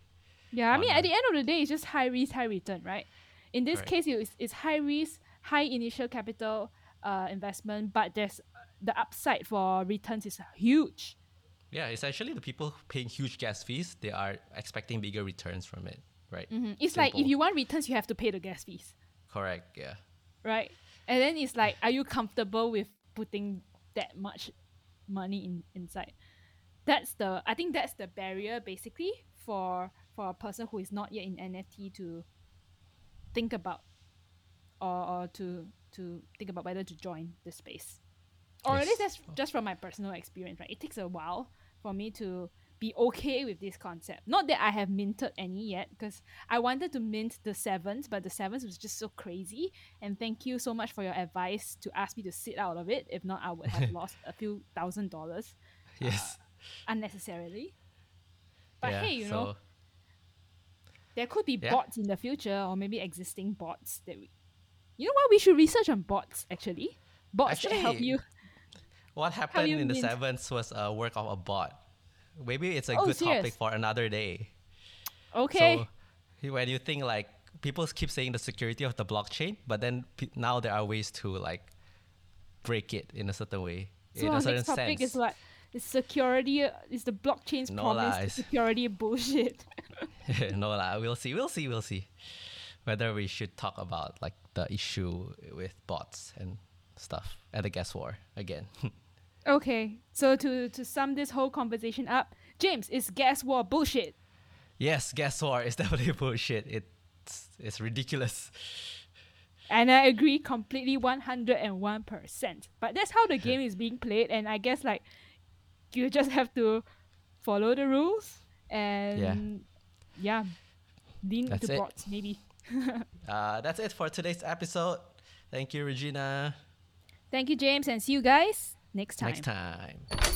Yeah, 0.52 0.72
I 0.72 0.78
mean, 0.78 0.90
not. 0.90 0.98
at 0.98 1.04
the 1.04 1.12
end 1.12 1.22
of 1.30 1.36
the 1.36 1.44
day, 1.44 1.62
it's 1.62 1.70
just 1.70 1.86
high 1.86 2.08
risk, 2.08 2.32
high 2.32 2.46
return, 2.46 2.82
right? 2.84 3.06
In 3.54 3.66
this 3.66 3.80
right. 3.80 3.88
case, 3.88 4.08
it's, 4.08 4.32
it's 4.40 4.54
high 4.54 4.78
risk, 4.78 5.20
high 5.42 5.64
initial 5.64 6.08
capital 6.08 6.72
uh, 7.04 7.28
investment, 7.30 7.94
but 7.94 8.16
there's 8.16 8.40
the 8.82 8.98
upside 9.00 9.46
for 9.48 9.84
returns 9.86 10.26
is 10.26 10.40
huge. 10.56 11.18
Yeah, 11.72 11.90
essentially 11.90 12.34
the 12.34 12.42
people 12.42 12.74
paying 12.88 13.10
huge 13.10 13.38
gas 13.38 13.64
fees, 13.64 13.96
they 14.00 14.12
are 14.12 14.38
expecting 14.56 15.02
bigger 15.02 15.24
returns 15.24 15.66
from 15.66 15.88
it, 15.88 16.00
right? 16.32 16.50
Mm-hmm. 16.50 16.74
It's 16.80 16.94
Simple. 16.94 17.04
like 17.04 17.20
if 17.20 17.28
you 17.28 17.38
want 17.38 17.56
returns, 17.56 17.90
you 17.90 17.96
have 17.96 18.08
to 18.08 18.16
pay 18.16 18.32
the 18.32 18.40
gas 18.40 18.64
fees. 18.64 18.94
Correct. 19.32 19.78
Yeah. 19.78 19.96
Right, 20.46 20.72
and 21.08 21.22
then 21.22 21.36
it's 21.36 21.56
like, 21.56 21.76
are 21.84 21.90
you 21.90 22.04
comfortable 22.04 22.72
with 22.72 22.88
putting 23.16 23.62
that 23.96 24.18
much 24.18 24.52
money 25.08 25.46
in 25.46 25.64
inside? 25.74 26.14
That's 26.88 27.14
the 27.14 27.44
I 27.46 27.54
think 27.54 27.74
that's 27.74 27.94
the 27.94 28.08
barrier 28.08 28.60
basically 28.60 29.12
for 29.46 29.92
for 30.16 30.30
a 30.30 30.34
person 30.34 30.68
who 30.72 30.80
is 30.80 30.92
not 30.92 31.12
yet 31.12 31.26
in 31.26 31.36
NFT 31.36 31.94
to 31.96 32.24
think 33.34 33.54
about 33.54 33.82
or, 34.82 35.08
or 35.10 35.28
to 35.34 35.68
to 35.92 36.22
think 36.38 36.50
about 36.50 36.66
whether 36.66 36.84
to 36.84 36.96
join 36.98 37.34
the 37.46 37.52
space. 37.52 38.00
Or 38.66 38.74
yes. 38.76 38.82
at 38.82 38.88
least 38.88 39.00
that's 39.00 39.20
just 39.36 39.52
from 39.52 39.64
my 39.64 39.76
personal 39.76 40.12
experience, 40.12 40.60
right? 40.60 40.70
It 40.70 40.80
takes 40.80 40.98
a 40.98 41.08
while 41.08 41.52
for 41.82 41.94
me 41.94 42.12
to 42.12 42.50
be 42.80 42.94
okay 42.98 43.46
with 43.46 43.60
this 43.60 43.78
concept. 43.78 44.22
Not 44.28 44.48
that 44.48 44.62
I 44.62 44.70
have 44.70 44.90
minted 44.90 45.32
any 45.38 45.72
yet, 45.72 45.90
because 45.90 46.22
I 46.50 46.60
wanted 46.60 46.92
to 46.94 47.00
mint 47.00 47.40
the 47.44 47.54
sevens, 47.54 48.08
but 48.08 48.24
the 48.24 48.30
sevens 48.30 48.64
was 48.64 48.78
just 48.78 49.00
so 49.00 49.10
crazy. 49.10 49.72
And 50.02 50.20
thank 50.20 50.46
you 50.46 50.60
so 50.60 50.74
much 50.74 50.92
for 50.92 51.04
your 51.04 51.14
advice 51.14 51.78
to 51.82 51.92
ask 51.98 52.18
me 52.18 52.24
to 52.24 52.32
sit 52.32 52.58
out 52.58 52.78
of 52.78 52.90
it. 52.90 53.08
If 53.10 53.24
not, 53.24 53.42
I 53.44 53.52
would 53.52 53.70
have 53.70 53.92
lost 54.00 54.16
a 54.26 54.34
few 54.34 54.62
thousand 54.76 55.10
dollars. 55.10 55.56
Yes. 56.00 56.38
Uh, 56.40 56.44
unnecessarily. 56.88 57.74
But 58.82 58.92
yeah, 58.92 59.02
hey, 59.02 59.14
you 59.14 59.26
so 59.28 59.44
know, 59.44 59.56
there 61.16 61.28
could 61.28 61.46
be 61.46 61.60
yeah. 61.62 61.72
bots 61.72 61.98
in 61.98 62.08
the 62.08 62.18
future, 62.18 62.66
or 62.68 62.76
maybe 62.76 63.00
existing 63.00 63.54
bots 63.54 64.02
that 64.06 64.18
we. 64.18 64.30
You 64.98 65.08
know 65.08 65.14
what? 65.14 65.30
We 65.30 65.40
should 65.40 65.58
research 65.58 65.90
on 65.90 66.02
bots. 66.02 66.46
Actually, 66.50 66.98
bots 67.34 67.54
actually, 67.54 67.80
help 67.80 68.00
you. 68.00 68.20
What 69.14 69.34
happened 69.34 69.70
in 69.70 69.88
the 69.88 69.96
sevens 69.96 70.50
was 70.52 70.72
a 70.76 70.94
work 70.94 71.14
of 71.16 71.32
a 71.32 71.36
bot 71.36 71.74
maybe 72.46 72.76
it's 72.76 72.90
a 72.90 72.98
oh, 72.98 73.06
good 73.06 73.16
serious? 73.16 73.38
topic 73.38 73.54
for 73.54 73.74
another 73.74 74.10
day. 74.10 74.50
Okay. 75.36 75.88
So 76.42 76.52
when 76.52 76.70
you 76.70 76.78
think 76.78 77.04
like 77.04 77.30
people 77.62 77.86
keep 77.88 78.12
saying 78.12 78.32
the 78.32 78.40
security 78.40 78.84
of 78.84 78.96
the 78.96 79.06
blockchain, 79.06 79.58
but 79.66 79.82
then 79.82 80.06
p- 80.18 80.32
now 80.36 80.60
there 80.60 80.74
are 80.74 80.86
ways 80.86 81.12
to 81.12 81.38
like 81.38 81.64
break 82.64 82.94
it 82.94 83.12
in 83.14 83.30
a 83.30 83.34
certain 83.34 83.62
way. 83.62 83.90
So 84.16 84.28
in 84.28 84.34
a 84.34 84.42
certain 84.42 84.56
next 84.58 84.68
topic 84.68 85.00
sense. 85.00 85.12
is 85.12 85.16
what 85.16 85.36
is 85.78 85.84
security 85.84 86.66
is 86.90 87.04
the 87.04 87.12
blockchain's 87.12 87.72
no 87.72 87.84
promise 87.84 88.16
la, 88.22 88.28
security 88.28 88.88
bullshit. 88.88 89.66
no 90.56 90.70
lah, 90.70 91.00
we'll 91.00 91.16
see, 91.16 91.34
we'll 91.34 91.50
see, 91.50 91.68
we'll 91.68 91.82
see 91.82 92.08
whether 92.84 93.14
we 93.14 93.28
should 93.28 93.56
talk 93.58 93.76
about 93.78 94.18
like 94.22 94.34
the 94.54 94.72
issue 94.74 95.34
with 95.54 95.74
bots 95.88 96.34
and 96.38 96.58
stuff 96.96 97.38
at 97.54 97.64
the 97.64 97.70
gas 97.70 97.94
war 97.94 98.18
again. 98.36 98.68
Okay, 99.48 100.00
so 100.12 100.36
to 100.36 100.68
to 100.68 100.84
sum 100.84 101.16
this 101.16 101.30
whole 101.32 101.50
conversation 101.50 102.06
up, 102.10 102.36
James, 102.60 102.90
is 102.90 103.10
gas 103.10 103.46
war 103.46 103.64
bullshit? 103.64 104.14
Yes, 104.78 105.14
gas 105.14 105.42
war 105.42 105.64
is 105.64 105.78
definitely 105.78 106.12
bullshit. 106.12 106.66
It's 106.68 107.48
it's 107.58 107.80
ridiculous. 107.80 108.52
And 109.70 109.90
I 109.90 110.06
agree 110.08 110.40
completely, 110.40 110.98
one 110.98 111.22
hundred 111.22 111.64
and 111.64 111.80
one 111.80 112.04
percent. 112.04 112.68
But 112.82 112.94
that's 112.94 113.12
how 113.12 113.26
the 113.28 113.38
game 113.38 113.62
is 113.62 113.74
being 113.74 113.98
played, 113.98 114.32
and 114.32 114.50
I 114.50 114.58
guess 114.58 114.84
like 114.84 115.02
you 115.94 116.10
just 116.10 116.32
have 116.32 116.54
to 116.56 116.84
follow 117.42 117.76
the 117.76 117.88
rules 117.88 118.38
and 118.70 119.20
yeah, 120.20 120.44
yeah 120.44 120.44
lean 121.28 121.46
that's 121.50 121.68
to 121.68 121.74
it. 121.74 121.78
bots 121.78 122.06
maybe. 122.08 122.40
uh, 123.30 123.62
that's 123.62 123.80
it 123.80 123.94
for 123.94 124.10
today's 124.10 124.44
episode. 124.44 125.00
Thank 125.52 125.74
you, 125.74 125.86
Regina. 125.86 126.56
Thank 127.32 127.50
you, 127.50 127.56
James, 127.56 127.88
and 127.88 128.04
see 128.04 128.14
you 128.14 128.22
guys 128.22 128.76
next 128.94 129.18
time. 129.18 129.30
Next 129.30 129.44
time. 129.44 130.34